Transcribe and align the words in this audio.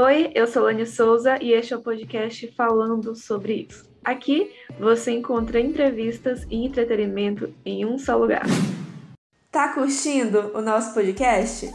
Oi, 0.00 0.30
eu 0.32 0.46
sou 0.46 0.62
Lani 0.62 0.86
Souza 0.86 1.42
e 1.42 1.52
este 1.52 1.74
é 1.74 1.76
o 1.76 1.80
podcast 1.80 2.46
falando 2.56 3.16
sobre 3.16 3.66
isso. 3.68 3.90
Aqui 4.04 4.48
você 4.78 5.10
encontra 5.10 5.58
entrevistas 5.58 6.46
e 6.48 6.64
entretenimento 6.64 7.52
em 7.66 7.84
um 7.84 7.98
só 7.98 8.16
lugar. 8.16 8.44
Tá 9.50 9.74
curtindo 9.74 10.52
o 10.56 10.60
nosso 10.60 10.94
podcast? 10.94 11.74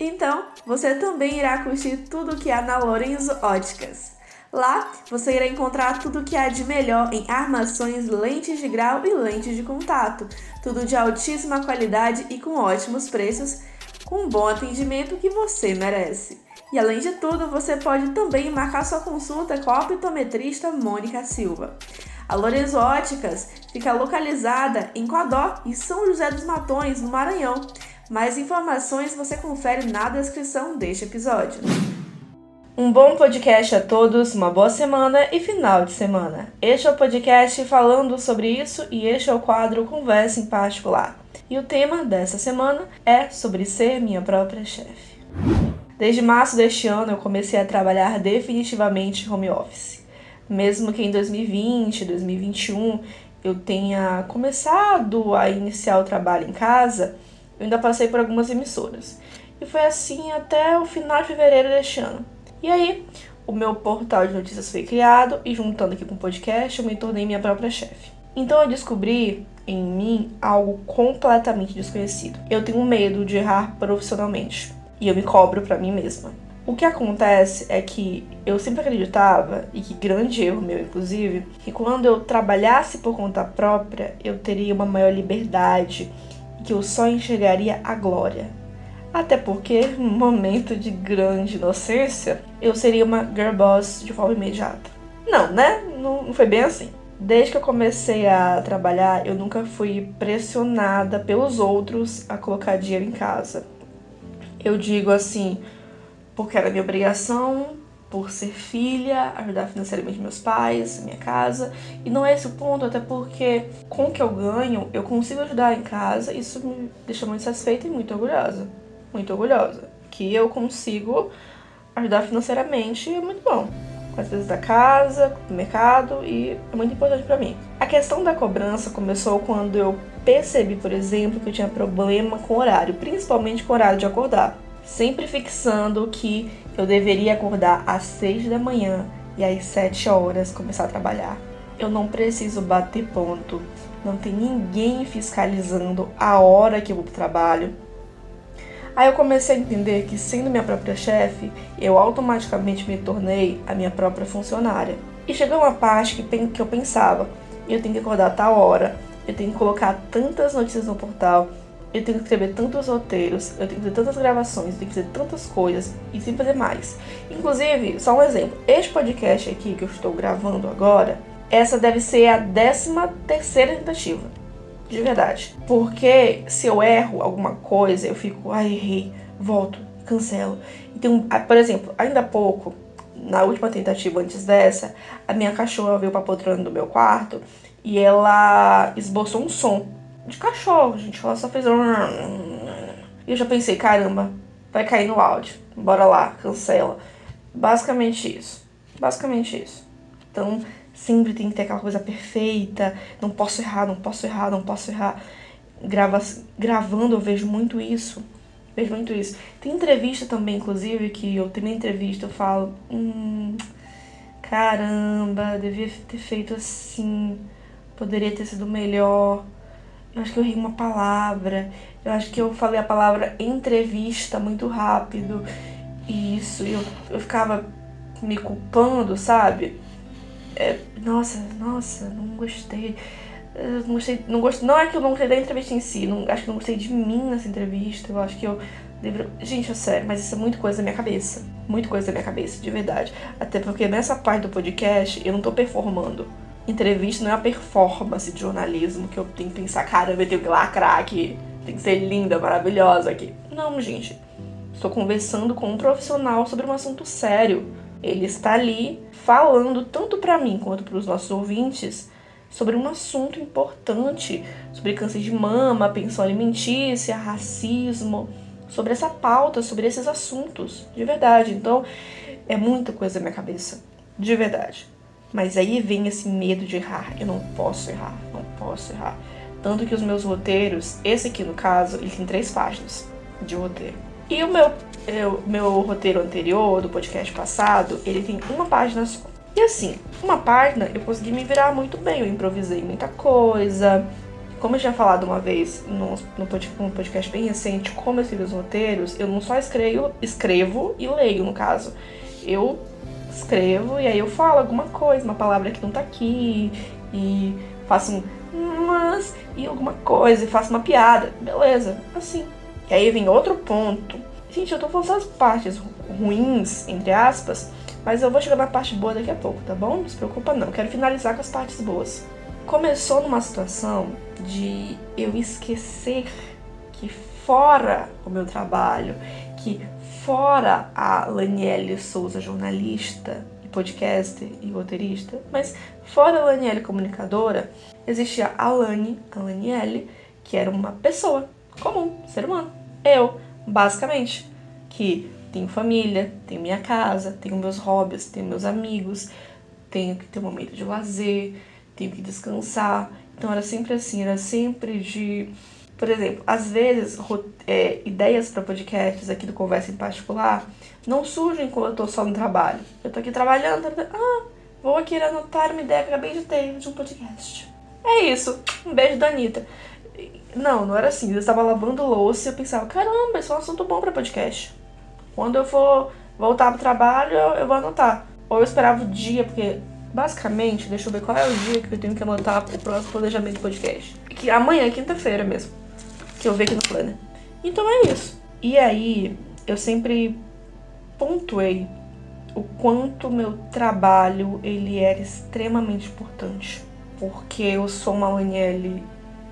Então, 0.00 0.46
você 0.66 0.96
também 0.96 1.38
irá 1.38 1.62
curtir 1.62 1.98
tudo 2.10 2.36
que 2.36 2.50
há 2.50 2.62
na 2.62 2.78
Lorenzo 2.78 3.30
Óticas. 3.40 4.16
Lá 4.52 4.90
você 5.08 5.36
irá 5.36 5.46
encontrar 5.46 6.00
tudo 6.00 6.18
o 6.18 6.24
que 6.24 6.34
há 6.34 6.48
de 6.48 6.64
melhor 6.64 7.14
em 7.14 7.30
armações, 7.30 8.08
lentes 8.08 8.58
de 8.58 8.66
grau 8.66 9.06
e 9.06 9.14
lentes 9.14 9.54
de 9.54 9.62
contato. 9.62 10.26
Tudo 10.64 10.84
de 10.84 10.96
altíssima 10.96 11.64
qualidade 11.64 12.26
e 12.28 12.40
com 12.40 12.56
ótimos 12.56 13.08
preços, 13.08 13.60
com 14.04 14.24
um 14.24 14.28
bom 14.28 14.48
atendimento 14.48 15.16
que 15.16 15.30
você 15.30 15.76
merece. 15.76 16.42
E 16.72 16.78
além 16.78 17.00
de 17.00 17.12
tudo, 17.12 17.48
você 17.48 17.76
pode 17.76 18.12
também 18.12 18.50
marcar 18.50 18.84
sua 18.84 19.00
consulta 19.00 19.58
com 19.58 19.70
a 19.70 19.80
optometrista 19.80 20.72
Mônica 20.72 21.22
Silva. 21.22 21.76
A 22.26 22.34
Lorenzo 22.34 22.78
Óticas 22.78 23.50
fica 23.70 23.92
localizada 23.92 24.90
em 24.94 25.06
Codó 25.06 25.56
e 25.66 25.74
São 25.74 26.06
José 26.06 26.30
dos 26.30 26.44
Matões, 26.44 27.02
no 27.02 27.10
Maranhão. 27.10 27.60
Mais 28.08 28.38
informações 28.38 29.14
você 29.14 29.36
confere 29.36 29.92
na 29.92 30.08
descrição 30.08 30.78
deste 30.78 31.04
episódio. 31.04 31.60
Um 32.74 32.90
bom 32.90 33.16
podcast 33.16 33.74
a 33.74 33.80
todos, 33.82 34.34
uma 34.34 34.50
boa 34.50 34.70
semana 34.70 35.28
e 35.30 35.40
final 35.40 35.84
de 35.84 35.92
semana. 35.92 36.54
Este 36.62 36.86
é 36.86 36.90
o 36.90 36.96
podcast 36.96 37.66
falando 37.66 38.18
sobre 38.18 38.48
isso 38.48 38.86
e 38.90 39.06
este 39.06 39.28
é 39.28 39.34
o 39.34 39.40
quadro 39.40 39.84
Conversa 39.84 40.40
em 40.40 40.46
Particular. 40.46 41.18
E 41.50 41.58
o 41.58 41.64
tema 41.64 42.02
dessa 42.02 42.38
semana 42.38 42.88
é 43.04 43.28
sobre 43.28 43.66
ser 43.66 44.00
minha 44.00 44.22
própria 44.22 44.64
chefe. 44.64 45.11
Desde 46.02 46.20
março 46.20 46.56
deste 46.56 46.88
ano 46.88 47.12
eu 47.12 47.16
comecei 47.16 47.60
a 47.60 47.64
trabalhar 47.64 48.18
definitivamente 48.18 49.30
home 49.30 49.48
office. 49.48 50.04
Mesmo 50.48 50.92
que 50.92 51.00
em 51.00 51.12
2020, 51.12 52.04
2021 52.06 52.98
eu 53.44 53.54
tenha 53.54 54.24
começado 54.26 55.32
a 55.32 55.48
iniciar 55.48 56.00
o 56.00 56.02
trabalho 56.02 56.48
em 56.48 56.52
casa, 56.52 57.14
eu 57.56 57.62
ainda 57.62 57.78
passei 57.78 58.08
por 58.08 58.18
algumas 58.18 58.50
emissoras. 58.50 59.20
E 59.60 59.64
foi 59.64 59.82
assim 59.86 60.32
até 60.32 60.76
o 60.76 60.84
final 60.84 61.22
de 61.22 61.28
fevereiro 61.28 61.68
deste 61.68 62.00
ano. 62.00 62.26
E 62.60 62.68
aí, 62.68 63.06
o 63.46 63.52
meu 63.52 63.72
portal 63.76 64.26
de 64.26 64.34
notícias 64.34 64.72
foi 64.72 64.82
criado 64.82 65.40
e 65.44 65.54
juntando 65.54 65.94
aqui 65.94 66.04
com 66.04 66.16
o 66.16 66.18
podcast, 66.18 66.80
eu 66.80 66.84
me 66.84 66.96
tornei 66.96 67.24
minha 67.24 67.38
própria 67.38 67.70
chefe. 67.70 68.10
Então 68.34 68.60
eu 68.60 68.68
descobri 68.68 69.46
em 69.68 69.80
mim 69.80 70.32
algo 70.42 70.78
completamente 70.84 71.72
desconhecido. 71.72 72.40
Eu 72.50 72.64
tenho 72.64 72.84
medo 72.84 73.24
de 73.24 73.36
errar 73.36 73.76
profissionalmente 73.78 74.81
e 75.02 75.08
eu 75.08 75.16
me 75.16 75.22
cobro 75.22 75.62
para 75.62 75.76
mim 75.76 75.90
mesma. 75.90 76.30
O 76.64 76.76
que 76.76 76.84
acontece 76.84 77.66
é 77.68 77.82
que 77.82 78.24
eu 78.46 78.56
sempre 78.56 78.82
acreditava, 78.82 79.64
e 79.74 79.80
que 79.80 79.94
grande 79.94 80.44
erro 80.44 80.62
meu 80.62 80.78
inclusive, 80.78 81.44
que 81.64 81.72
quando 81.72 82.06
eu 82.06 82.20
trabalhasse 82.20 82.98
por 82.98 83.16
conta 83.16 83.42
própria, 83.42 84.14
eu 84.22 84.38
teria 84.38 84.72
uma 84.72 84.86
maior 84.86 85.12
liberdade 85.12 86.08
e 86.60 86.62
que 86.62 86.72
eu 86.72 86.84
só 86.84 87.08
enxergaria 87.08 87.80
a 87.82 87.96
glória. 87.96 88.46
Até 89.12 89.36
porque, 89.36 89.88
no 89.98 90.08
momento 90.08 90.76
de 90.76 90.92
grande 90.92 91.56
inocência, 91.56 92.40
eu 92.60 92.76
seria 92.76 93.04
uma 93.04 93.24
girl 93.24 93.56
boss 93.56 94.00
de 94.04 94.12
forma 94.12 94.34
imediata. 94.34 94.88
Não, 95.26 95.52
né? 95.52 95.82
Não, 95.98 96.22
não 96.22 96.32
foi 96.32 96.46
bem 96.46 96.62
assim. 96.62 96.90
Desde 97.18 97.50
que 97.50 97.56
eu 97.56 97.60
comecei 97.60 98.28
a 98.28 98.62
trabalhar, 98.62 99.26
eu 99.26 99.34
nunca 99.34 99.64
fui 99.64 100.12
pressionada 100.16 101.18
pelos 101.18 101.58
outros 101.58 102.24
a 102.28 102.36
colocar 102.36 102.76
dinheiro 102.76 103.04
em 103.04 103.10
casa. 103.10 103.64
Eu 104.64 104.78
digo 104.78 105.10
assim, 105.10 105.62
porque 106.34 106.56
era 106.56 106.70
minha 106.70 106.82
obrigação, 106.82 107.76
por 108.10 108.30
ser 108.30 108.52
filha, 108.52 109.32
ajudar 109.36 109.68
financeiramente 109.68 110.18
meus 110.18 110.38
pais, 110.38 111.02
minha 111.02 111.16
casa. 111.16 111.72
E 112.04 112.10
não 112.10 112.24
é 112.26 112.34
esse 112.34 112.46
o 112.46 112.50
ponto, 112.50 112.84
até 112.84 113.00
porque 113.00 113.64
com 113.88 114.06
o 114.06 114.10
que 114.10 114.22
eu 114.22 114.28
ganho, 114.28 114.88
eu 114.92 115.02
consigo 115.02 115.40
ajudar 115.40 115.72
em 115.76 115.82
casa. 115.82 116.32
Isso 116.32 116.60
me 116.60 116.90
deixa 117.06 117.26
muito 117.26 117.42
satisfeita 117.42 117.86
e 117.86 117.90
muito 117.90 118.12
orgulhosa 118.12 118.68
muito 119.12 119.32
orgulhosa. 119.32 119.88
Que 120.10 120.32
eu 120.34 120.48
consigo 120.48 121.30
ajudar 121.94 122.22
financeiramente 122.22 123.12
é 123.12 123.20
muito 123.20 123.42
bom. 123.42 123.68
Com 124.14 124.20
as 124.20 124.28
coisas 124.28 124.46
da 124.46 124.58
casa, 124.58 125.34
do 125.48 125.54
mercado 125.54 126.22
e 126.24 126.50
é 126.50 126.76
muito 126.76 126.92
importante 126.92 127.22
para 127.22 127.38
mim. 127.38 127.56
A 127.80 127.86
questão 127.86 128.22
da 128.22 128.34
cobrança 128.34 128.90
começou 128.90 129.38
quando 129.38 129.76
eu 129.76 129.98
percebi, 130.24 130.76
por 130.76 130.92
exemplo, 130.92 131.40
que 131.40 131.48
eu 131.48 131.52
tinha 131.52 131.68
problema 131.68 132.38
com 132.38 132.58
horário, 132.58 132.94
principalmente 132.94 133.64
com 133.64 133.72
horário 133.72 133.98
de 133.98 134.06
acordar. 134.06 134.58
Sempre 134.84 135.26
fixando 135.26 136.06
que 136.08 136.50
eu 136.76 136.84
deveria 136.84 137.34
acordar 137.34 137.84
às 137.86 138.02
6 138.02 138.48
da 138.48 138.58
manhã 138.58 139.06
e 139.38 139.44
às 139.44 139.64
7 139.64 140.08
horas 140.08 140.52
começar 140.52 140.84
a 140.84 140.88
trabalhar. 140.88 141.36
Eu 141.78 141.88
não 141.88 142.06
preciso 142.06 142.60
bater 142.60 143.06
ponto, 143.08 143.62
não 144.04 144.16
tem 144.16 144.32
ninguém 144.32 145.04
fiscalizando 145.04 146.08
a 146.18 146.38
hora 146.38 146.80
que 146.80 146.92
eu 146.92 146.96
vou 146.96 147.04
pro 147.04 147.14
trabalho, 147.14 147.74
Aí 148.94 149.08
eu 149.08 149.14
comecei 149.14 149.56
a 149.56 149.58
entender 149.58 150.04
que, 150.04 150.18
sendo 150.18 150.50
minha 150.50 150.62
própria 150.62 150.94
chefe, 150.94 151.50
eu 151.78 151.96
automaticamente 151.96 152.88
me 152.88 152.98
tornei 152.98 153.60
a 153.66 153.74
minha 153.74 153.90
própria 153.90 154.26
funcionária. 154.26 154.96
E 155.26 155.32
chegou 155.32 155.58
uma 155.58 155.72
parte 155.72 156.16
que, 156.16 156.46
que 156.48 156.60
eu 156.60 156.66
pensava: 156.66 157.28
eu 157.68 157.80
tenho 157.80 157.94
que 157.94 158.00
acordar 158.00 158.26
a 158.26 158.30
tal 158.30 158.58
hora, 158.58 158.96
eu 159.26 159.34
tenho 159.34 159.52
que 159.52 159.58
colocar 159.58 159.98
tantas 160.10 160.52
notícias 160.52 160.86
no 160.86 160.94
portal, 160.94 161.48
eu 161.94 162.04
tenho 162.04 162.18
que 162.18 162.24
escrever 162.24 162.54
tantos 162.54 162.88
roteiros, 162.88 163.52
eu 163.52 163.66
tenho 163.66 163.80
que 163.80 163.88
fazer 163.88 163.94
tantas 163.94 164.16
gravações, 164.16 164.74
eu 164.74 164.78
tenho 164.80 164.90
que 164.90 164.94
fazer 164.94 165.08
tantas 165.12 165.46
coisas 165.46 165.94
e 166.12 166.20
sem 166.20 166.36
fazer 166.36 166.54
mais. 166.54 166.98
Inclusive, 167.30 167.98
só 167.98 168.18
um 168.18 168.22
exemplo: 168.22 168.58
este 168.66 168.92
podcast 168.92 169.48
aqui 169.48 169.74
que 169.74 169.84
eu 169.84 169.88
estou 169.88 170.12
gravando 170.12 170.68
agora, 170.68 171.18
essa 171.50 171.78
deve 171.78 172.00
ser 172.00 172.26
a 172.26 172.36
décima 172.36 173.08
terceira 173.26 173.76
tentativa 173.76 174.41
de 174.92 175.02
verdade. 175.02 175.56
Porque 175.66 176.44
se 176.48 176.66
eu 176.66 176.82
erro 176.82 177.22
alguma 177.22 177.56
coisa, 177.56 178.06
eu 178.06 178.14
fico, 178.14 178.52
ai, 178.52 178.66
errei, 178.66 179.12
volto, 179.40 179.78
cancelo. 180.06 180.58
Então, 180.94 181.26
por 181.48 181.56
exemplo, 181.56 181.94
ainda 181.96 182.20
há 182.20 182.22
pouco, 182.22 182.74
na 183.16 183.42
última 183.42 183.70
tentativa 183.70 184.20
antes 184.20 184.44
dessa, 184.44 184.94
a 185.26 185.32
minha 185.32 185.52
cachorra 185.52 185.98
veio 185.98 186.12
pra 186.12 186.20
poltrona 186.20 186.62
do 186.62 186.70
meu 186.70 186.86
quarto 186.86 187.40
e 187.82 187.98
ela 187.98 188.92
esboçou 188.96 189.42
um 189.42 189.48
som 189.48 189.86
de 190.26 190.36
cachorro, 190.36 190.98
gente. 190.98 191.24
Ela 191.24 191.36
só 191.36 191.48
fez 191.48 191.66
um. 191.66 191.82
E 193.24 193.30
eu 193.30 193.36
já 193.36 193.44
pensei, 193.44 193.76
caramba, 193.76 194.32
vai 194.72 194.84
cair 194.84 195.06
no 195.06 195.20
áudio. 195.20 195.54
Bora 195.76 196.04
lá, 196.04 196.30
cancela. 196.42 196.98
Basicamente 197.54 198.36
isso. 198.36 198.66
Basicamente 198.98 199.62
isso. 199.62 199.88
Então, 200.28 200.60
sempre 200.94 201.32
tem 201.34 201.48
que 201.48 201.56
ter 201.56 201.62
aquela 201.62 201.80
coisa 201.80 201.98
perfeita, 201.98 202.94
não 203.20 203.30
posso 203.30 203.62
errar, 203.62 203.86
não 203.86 203.96
posso 203.96 204.26
errar, 204.26 204.50
não 204.50 204.62
posso 204.62 204.90
errar. 204.90 205.22
Grava, 205.82 206.20
gravando 206.58 207.16
eu 207.16 207.20
vejo 207.20 207.46
muito 207.46 207.80
isso. 207.80 208.22
Vejo 208.76 208.94
muito 208.94 209.12
isso. 209.12 209.36
Tem 209.60 209.72
entrevista 209.72 210.26
também, 210.26 210.56
inclusive, 210.56 211.10
que 211.10 211.36
eu 211.36 211.50
tenho 211.50 211.66
uma 211.66 211.74
entrevista, 211.74 212.26
eu 212.26 212.30
falo, 212.30 212.74
hum, 212.90 213.56
caramba, 214.40 215.58
devia 215.58 215.90
ter 216.08 216.18
feito 216.18 216.54
assim, 216.54 217.38
poderia 217.96 218.30
ter 218.30 218.46
sido 218.46 218.66
melhor. 218.66 219.44
Eu 220.14 220.22
acho 220.22 220.32
que 220.32 220.38
eu 220.38 220.44
ri 220.44 220.54
uma 220.54 220.72
palavra. 220.72 221.70
Eu 222.04 222.12
acho 222.12 222.30
que 222.30 222.40
eu 222.40 222.52
falei 222.54 222.78
a 222.78 222.82
palavra 222.82 223.34
entrevista 223.38 224.38
muito 224.38 224.66
rápido. 224.66 225.44
E 226.08 226.36
isso, 226.36 226.64
eu, 226.64 226.82
eu 227.10 227.20
ficava 227.20 227.64
me 228.22 228.36
culpando, 228.36 229.16
sabe? 229.16 229.80
É, 230.56 230.78
nossa, 231.02 231.38
nossa, 231.58 232.08
não 232.10 232.36
gostei. 232.36 232.96
Não 233.86 233.94
gostei, 233.94 234.24
não 234.26 234.40
gostei. 234.40 234.66
Não 234.66 234.78
é 234.78 234.86
que 234.86 234.96
eu 234.96 235.00
não 235.00 235.10
gostei 235.10 235.28
da 235.28 235.36
entrevista 235.36 235.74
em 235.74 235.80
si, 235.80 236.06
não, 236.06 236.24
acho 236.26 236.42
que 236.42 236.48
não 236.48 236.54
gostei 236.54 236.76
de 236.76 236.92
mim 236.92 237.30
nessa 237.30 237.48
entrevista. 237.48 238.12
Eu 238.12 238.18
acho 238.20 238.38
que 238.38 238.46
eu 238.46 238.58
deveria. 239.02 239.28
Gente, 239.40 239.70
é 239.70 239.74
sério, 239.74 240.06
mas 240.06 240.20
isso 240.20 240.34
é 240.34 240.38
muito 240.38 240.58
coisa 240.58 240.78
da 240.78 240.82
minha 240.84 240.96
cabeça. 240.96 241.44
Muito 241.68 241.88
coisa 241.88 242.06
da 242.06 242.12
minha 242.12 242.24
cabeça, 242.24 242.62
de 242.62 242.70
verdade. 242.70 243.12
Até 243.38 243.60
porque 243.60 243.86
nessa 243.88 244.14
parte 244.14 244.42
do 244.42 244.48
podcast 244.48 245.20
eu 245.26 245.32
não 245.32 245.40
tô 245.40 245.52
performando. 245.52 246.26
Entrevista 246.66 247.24
não 247.24 247.32
é 247.32 247.34
uma 247.34 247.40
performance 247.40 248.30
de 248.30 248.40
jornalismo 248.40 249.08
que 249.08 249.18
eu 249.18 249.24
tenho 249.24 249.50
que 249.50 249.60
pensar, 249.60 249.84
cara, 249.84 250.12
eu 250.12 250.28
tenho 250.28 250.40
que 250.40 250.48
lacrar 250.48 250.98
aqui. 250.98 251.36
Tem 251.66 251.74
que 251.74 251.82
ser 251.82 251.96
linda, 251.96 252.38
maravilhosa 252.38 253.10
aqui. 253.10 253.34
Não, 253.50 253.80
gente. 253.80 254.18
Estou 254.72 254.90
conversando 254.90 255.54
com 255.54 255.70
um 255.70 255.76
profissional 255.76 256.46
sobre 256.46 256.66
um 256.66 256.72
assunto 256.72 257.04
sério. 257.04 257.72
Ele 258.02 258.26
está 258.26 258.54
ali 258.54 259.00
falando 259.12 259.84
tanto 259.84 260.18
para 260.18 260.38
mim 260.38 260.58
quanto 260.58 260.82
para 260.82 260.96
os 260.96 261.06
nossos 261.06 261.30
ouvintes 261.30 262.10
sobre 262.50 262.76
um 262.76 262.86
assunto 262.86 263.40
importante, 263.40 264.44
sobre 264.72 264.92
câncer 264.92 265.20
de 265.20 265.30
mama, 265.30 265.88
pensão 265.88 266.24
alimentícia, 266.24 267.16
racismo, 267.16 268.28
sobre 268.68 268.92
essa 268.92 269.08
pauta, 269.08 269.62
sobre 269.62 269.86
esses 269.86 270.06
assuntos, 270.06 270.86
de 270.94 271.04
verdade. 271.04 271.52
Então, 271.52 271.84
é 272.48 272.56
muita 272.56 272.92
coisa 272.92 273.18
na 273.18 273.24
minha 273.24 273.34
cabeça, 273.34 273.82
de 274.18 274.36
verdade. 274.36 274.86
Mas 275.32 275.56
aí 275.56 275.80
vem 275.80 276.06
esse 276.06 276.28
medo 276.28 276.66
de 276.66 276.76
errar. 276.76 277.14
Eu 277.18 277.26
não 277.26 277.40
posso 277.56 277.90
errar, 277.90 278.14
não 278.32 278.44
posso 278.58 278.92
errar. 278.92 279.16
Tanto 279.62 279.86
que 279.86 279.94
os 279.94 280.02
meus 280.02 280.24
roteiros, 280.24 280.98
esse 281.04 281.28
aqui 281.28 281.42
no 281.42 281.54
caso, 281.54 281.96
ele 281.96 282.10
tem 282.10 282.26
três 282.26 282.50
páginas 282.50 283.08
de 283.40 283.54
roteiro. 283.54 284.11
E 284.32 284.42
o 284.42 284.48
meu, 284.48 284.72
eu, 285.06 285.42
meu 285.46 285.80
roteiro 285.82 286.18
anterior, 286.18 286.80
do 286.80 286.88
podcast 286.88 287.30
passado, 287.34 288.00
ele 288.06 288.22
tem 288.22 288.40
uma 288.48 288.64
página 288.64 289.04
só. 289.04 289.20
E 289.54 289.60
assim, 289.60 289.96
uma 290.22 290.38
página 290.38 290.90
eu 290.94 291.02
consegui 291.02 291.30
me 291.30 291.44
virar 291.44 291.74
muito 291.74 291.98
bem, 291.98 292.20
eu 292.20 292.26
improvisei 292.26 292.82
muita 292.82 293.08
coisa. 293.08 294.06
Como 294.58 294.74
eu 294.74 294.80
tinha 294.80 294.94
falado 294.94 295.24
uma 295.24 295.38
vez 295.38 295.84
no, 295.86 296.14
no 296.38 296.90
podcast 296.90 297.30
bem 297.30 297.44
recente, 297.44 297.90
como 297.90 298.20
eu 298.20 298.22
escrevo 298.22 298.44
os 298.44 298.52
roteiros, 298.52 299.20
eu 299.20 299.28
não 299.28 299.38
só 299.38 299.58
escrevo, 299.58 300.12
escrevo 300.22 300.94
e 300.98 301.06
leio, 301.06 301.44
no 301.44 301.52
caso. 301.52 301.92
Eu 302.42 302.78
escrevo 303.30 304.00
e 304.00 304.06
aí 304.06 304.18
eu 304.18 304.28
falo 304.28 304.60
alguma 304.60 304.84
coisa, 304.84 305.26
uma 305.26 305.34
palavra 305.34 305.70
que 305.72 305.82
não 305.82 305.90
tá 305.90 306.00
aqui, 306.00 306.72
e 307.12 307.54
faço 307.86 308.12
um 308.14 308.22
mas 308.86 309.34
e 309.58 309.66
alguma 309.66 309.92
coisa, 309.92 310.44
e 310.44 310.46
faço 310.46 310.70
uma 310.70 310.80
piada. 310.80 311.34
Beleza, 311.42 312.00
assim. 312.14 312.46
E 312.90 312.94
aí 312.94 313.10
vem 313.10 313.28
outro 313.28 313.56
ponto. 313.56 314.18
Gente, 314.50 314.72
eu 314.72 314.78
tô 314.78 314.88
falando 314.88 315.12
as 315.12 315.24
partes 315.24 315.80
ruins, 316.18 316.86
entre 316.86 317.10
aspas, 317.10 317.70
mas 318.04 318.22
eu 318.22 318.30
vou 318.30 318.40
chegar 318.40 318.56
na 318.56 318.66
parte 318.66 318.94
boa 318.94 319.14
daqui 319.14 319.30
a 319.30 319.34
pouco, 319.34 319.62
tá 319.62 319.74
bom? 319.74 319.98
Não 319.98 320.08
se 320.08 320.16
preocupa 320.16 320.52
não. 320.52 320.70
Quero 320.70 320.88
finalizar 320.88 321.34
com 321.34 321.40
as 321.40 321.48
partes 321.48 321.80
boas. 321.80 322.26
Começou 322.66 323.22
numa 323.22 323.40
situação 323.40 324.10
de 324.40 324.96
eu 325.16 325.34
esquecer 325.36 326.26
que 326.92 327.08
fora 327.08 328.08
o 328.24 328.30
meu 328.30 328.44
trabalho, 328.44 329.14
que 329.56 329.80
fora 330.24 330.90
a 330.94 331.26
Laniele 331.26 331.98
Souza, 331.98 332.40
jornalista, 332.40 333.44
podcaster 333.72 334.48
e 334.60 334.70
roteirista, 334.70 335.40
mas 335.50 335.74
fora 336.04 336.40
a 336.40 336.44
Laniele 336.44 336.82
comunicadora, 336.82 337.72
existia 338.06 338.52
a 338.56 338.70
Lani, 338.70 339.18
a 339.34 339.40
Laniele, 339.40 340.08
que 340.44 340.56
era 340.56 340.70
uma 340.70 340.92
pessoa 340.92 341.48
comum, 341.80 342.22
ser 342.28 342.44
humano. 342.44 342.72
Eu, 343.04 343.40
basicamente, 343.66 344.50
que 344.88 345.30
tenho 345.52 345.68
família, 345.68 346.32
tenho 346.46 346.60
minha 346.60 346.80
casa, 346.80 347.36
tenho 347.40 347.56
meus 347.56 347.78
hobbies, 347.78 348.26
tenho 348.26 348.46
meus 348.46 348.64
amigos, 348.64 349.28
tenho 349.90 350.16
que 350.16 350.26
ter 350.26 350.38
um 350.38 350.42
momento 350.42 350.72
de 350.72 350.84
lazer, 350.84 351.54
tenho 351.94 352.10
que 352.10 352.22
descansar. 352.22 353.10
Então 353.36 353.52
era 353.52 353.62
sempre 353.62 353.94
assim, 353.94 354.22
era 354.22 354.38
sempre 354.38 354.98
de. 354.98 355.50
Por 355.96 356.08
exemplo, 356.08 356.42
às 356.46 356.68
vezes, 356.68 357.16
é, 357.66 358.00
ideias 358.04 358.50
para 358.50 358.62
podcasts 358.62 359.30
aqui 359.30 359.46
do 359.46 359.52
Conversa 359.52 359.92
em 359.92 359.96
Particular 359.96 360.68
não 361.06 361.24
surgem 361.24 361.70
quando 361.70 361.90
eu 361.90 361.96
tô 361.96 362.06
só 362.08 362.24
no 362.24 362.32
trabalho. 362.32 362.80
Eu 363.04 363.10
tô 363.10 363.20
aqui 363.20 363.30
trabalhando, 363.30 363.86
ah, 363.86 364.44
vou 364.82 364.96
aqui 364.96 365.16
anotar 365.16 365.70
uma 365.70 365.82
ideia 365.82 366.02
que 366.02 366.08
acabei 366.08 366.32
de 366.32 366.42
ter 366.42 366.76
de 366.76 366.88
um 366.88 366.92
podcast. 366.92 367.68
É 368.04 368.24
isso. 368.24 368.60
Um 368.84 368.94
beijo 368.94 369.18
da 369.18 369.28
Anitta. 369.28 369.64
Não, 370.54 370.84
não 370.86 370.96
era 370.96 371.08
assim. 371.08 371.32
Eu 371.32 371.38
estava 371.38 371.62
lavando 371.62 372.04
louça 372.06 372.48
e 372.48 372.52
eu 372.52 372.56
pensava, 372.56 372.86
caramba, 372.86 373.38
esse 373.38 373.50
é 373.50 373.54
um 373.54 373.58
assunto 373.58 373.84
bom 373.84 374.00
para 374.00 374.12
podcast. 374.12 374.74
Quando 375.34 375.56
eu 375.56 375.64
for 375.64 376.12
voltar 376.38 376.70
pro 376.70 376.80
trabalho, 376.80 377.36
eu 377.36 377.66
vou 377.66 377.76
anotar. 377.76 378.26
Ou 378.48 378.58
eu 378.58 378.64
esperava 378.64 379.02
o 379.02 379.06
dia, 379.06 379.44
porque 379.44 379.78
basicamente, 380.12 380.88
deixa 380.88 381.08
eu 381.08 381.12
ver 381.12 381.22
qual 381.22 381.36
é 381.36 381.48
o 381.48 381.54
dia 381.54 381.80
que 381.80 381.92
eu 381.92 381.98
tenho 381.98 382.14
que 382.14 382.22
anotar 382.22 382.64
o 382.64 382.78
próximo 382.78 383.12
planejamento 383.12 383.54
do 383.54 383.60
podcast. 383.60 384.14
Que 384.28 384.50
amanhã 384.50 384.86
é 384.86 384.90
quinta-feira 384.90 385.44
mesmo. 385.44 385.72
Que 386.40 386.48
eu 386.48 386.54
vi 386.54 386.64
aqui 386.64 386.74
no 386.74 386.82
planner. 386.82 387.14
Então 387.64 387.88
é 387.88 388.10
isso. 388.10 388.40
E 388.60 388.76
aí, 388.76 389.38
eu 389.66 389.76
sempre 389.76 390.38
pontuei 391.18 391.86
o 392.54 392.62
quanto 392.62 393.30
meu 393.30 393.58
trabalho 393.70 394.60
ele 394.62 394.98
era 394.98 395.18
extremamente 395.18 396.08
importante, 396.08 396.84
porque 397.18 397.62
eu 397.62 397.88
sou 397.88 398.14
uma 398.14 398.28
Laniele 398.28 399.02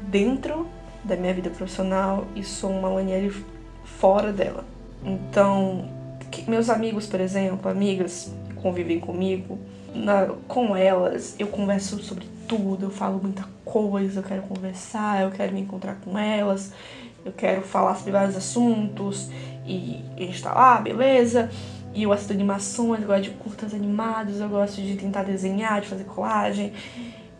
dentro 0.02 0.66
da 1.04 1.16
minha 1.16 1.32
vida 1.32 1.50
profissional 1.50 2.26
e 2.34 2.42
sou 2.42 2.70
uma 2.70 2.88
Laniele 2.88 3.44
fora 3.84 4.32
dela. 4.32 4.64
Então, 5.04 5.88
meus 6.46 6.68
amigos, 6.68 7.06
por 7.06 7.20
exemplo, 7.20 7.70
amigas 7.70 8.32
que 8.48 8.54
convivem 8.54 9.00
comigo, 9.00 9.58
na, 9.94 10.26
com 10.46 10.76
elas 10.76 11.34
eu 11.38 11.48
converso 11.48 11.98
sobre 12.02 12.26
tudo, 12.46 12.86
eu 12.86 12.90
falo 12.90 13.20
muita 13.20 13.44
coisa, 13.64 14.20
eu 14.20 14.24
quero 14.24 14.42
conversar, 14.42 15.22
eu 15.22 15.30
quero 15.30 15.52
me 15.52 15.60
encontrar 15.60 15.96
com 15.96 16.18
elas, 16.18 16.72
eu 17.24 17.32
quero 17.32 17.62
falar 17.62 17.94
sobre 17.94 18.12
vários 18.12 18.36
assuntos 18.36 19.30
e 19.66 20.04
a 20.16 20.20
gente 20.20 20.42
tá 20.42 20.52
lá, 20.52 20.80
beleza. 20.80 21.50
E 21.92 22.04
eu 22.04 22.12
assisto 22.12 22.32
animações, 22.32 23.02
eu 23.02 23.08
gosto 23.08 23.22
de 23.22 23.30
curtas 23.30 23.74
animados, 23.74 24.40
eu 24.40 24.48
gosto 24.48 24.80
de 24.80 24.94
tentar 24.96 25.24
desenhar, 25.24 25.80
de 25.80 25.88
fazer 25.88 26.04
colagem. 26.04 26.72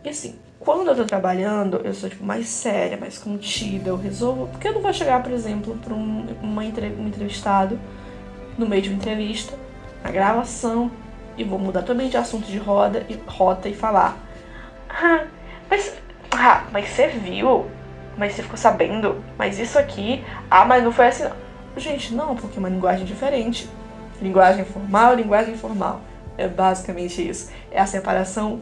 E 0.04 0.08
assim, 0.08 0.34
quando 0.60 0.88
eu 0.88 0.94
tô 0.94 1.06
trabalhando, 1.06 1.80
eu 1.82 1.94
sou 1.94 2.10
tipo 2.10 2.22
mais 2.22 2.46
séria, 2.46 2.98
mais 2.98 3.16
contida, 3.16 3.88
eu 3.88 3.96
resolvo. 3.96 4.46
Porque 4.48 4.68
eu 4.68 4.74
não 4.74 4.82
vou 4.82 4.92
chegar, 4.92 5.22
por 5.22 5.32
exemplo, 5.32 5.74
pra 5.82 5.94
um, 5.94 6.26
uma, 6.42 6.62
um 6.62 7.08
entrevistado 7.08 7.80
no 8.58 8.68
meio 8.68 8.82
de 8.82 8.90
uma 8.90 8.98
entrevista, 8.98 9.56
na 10.04 10.10
gravação, 10.10 10.90
e 11.38 11.44
vou 11.44 11.58
mudar 11.58 11.80
totalmente 11.80 12.10
de 12.10 12.18
assunto 12.18 12.46
de 12.46 12.58
roda 12.58 13.06
e 13.08 13.18
rota 13.26 13.70
e 13.70 13.74
falar. 13.74 14.18
Ah, 14.86 15.24
mas. 15.70 15.94
Ah, 16.30 16.64
mas 16.70 16.90
você 16.90 17.08
viu? 17.08 17.66
Mas 18.18 18.34
você 18.34 18.42
ficou 18.42 18.58
sabendo? 18.58 19.24
Mas 19.38 19.58
isso 19.58 19.78
aqui. 19.78 20.22
Ah, 20.50 20.66
mas 20.66 20.84
não 20.84 20.92
foi 20.92 21.06
assim. 21.06 21.24
Gente, 21.78 22.12
não, 22.12 22.36
porque 22.36 22.58
é 22.58 22.60
uma 22.60 22.68
linguagem 22.68 23.06
diferente. 23.06 23.66
Linguagem 24.20 24.66
formal, 24.66 25.14
linguagem 25.14 25.54
informal. 25.54 26.02
É 26.36 26.46
basicamente 26.46 27.26
isso. 27.26 27.50
É 27.70 27.80
a 27.80 27.86
separação 27.86 28.60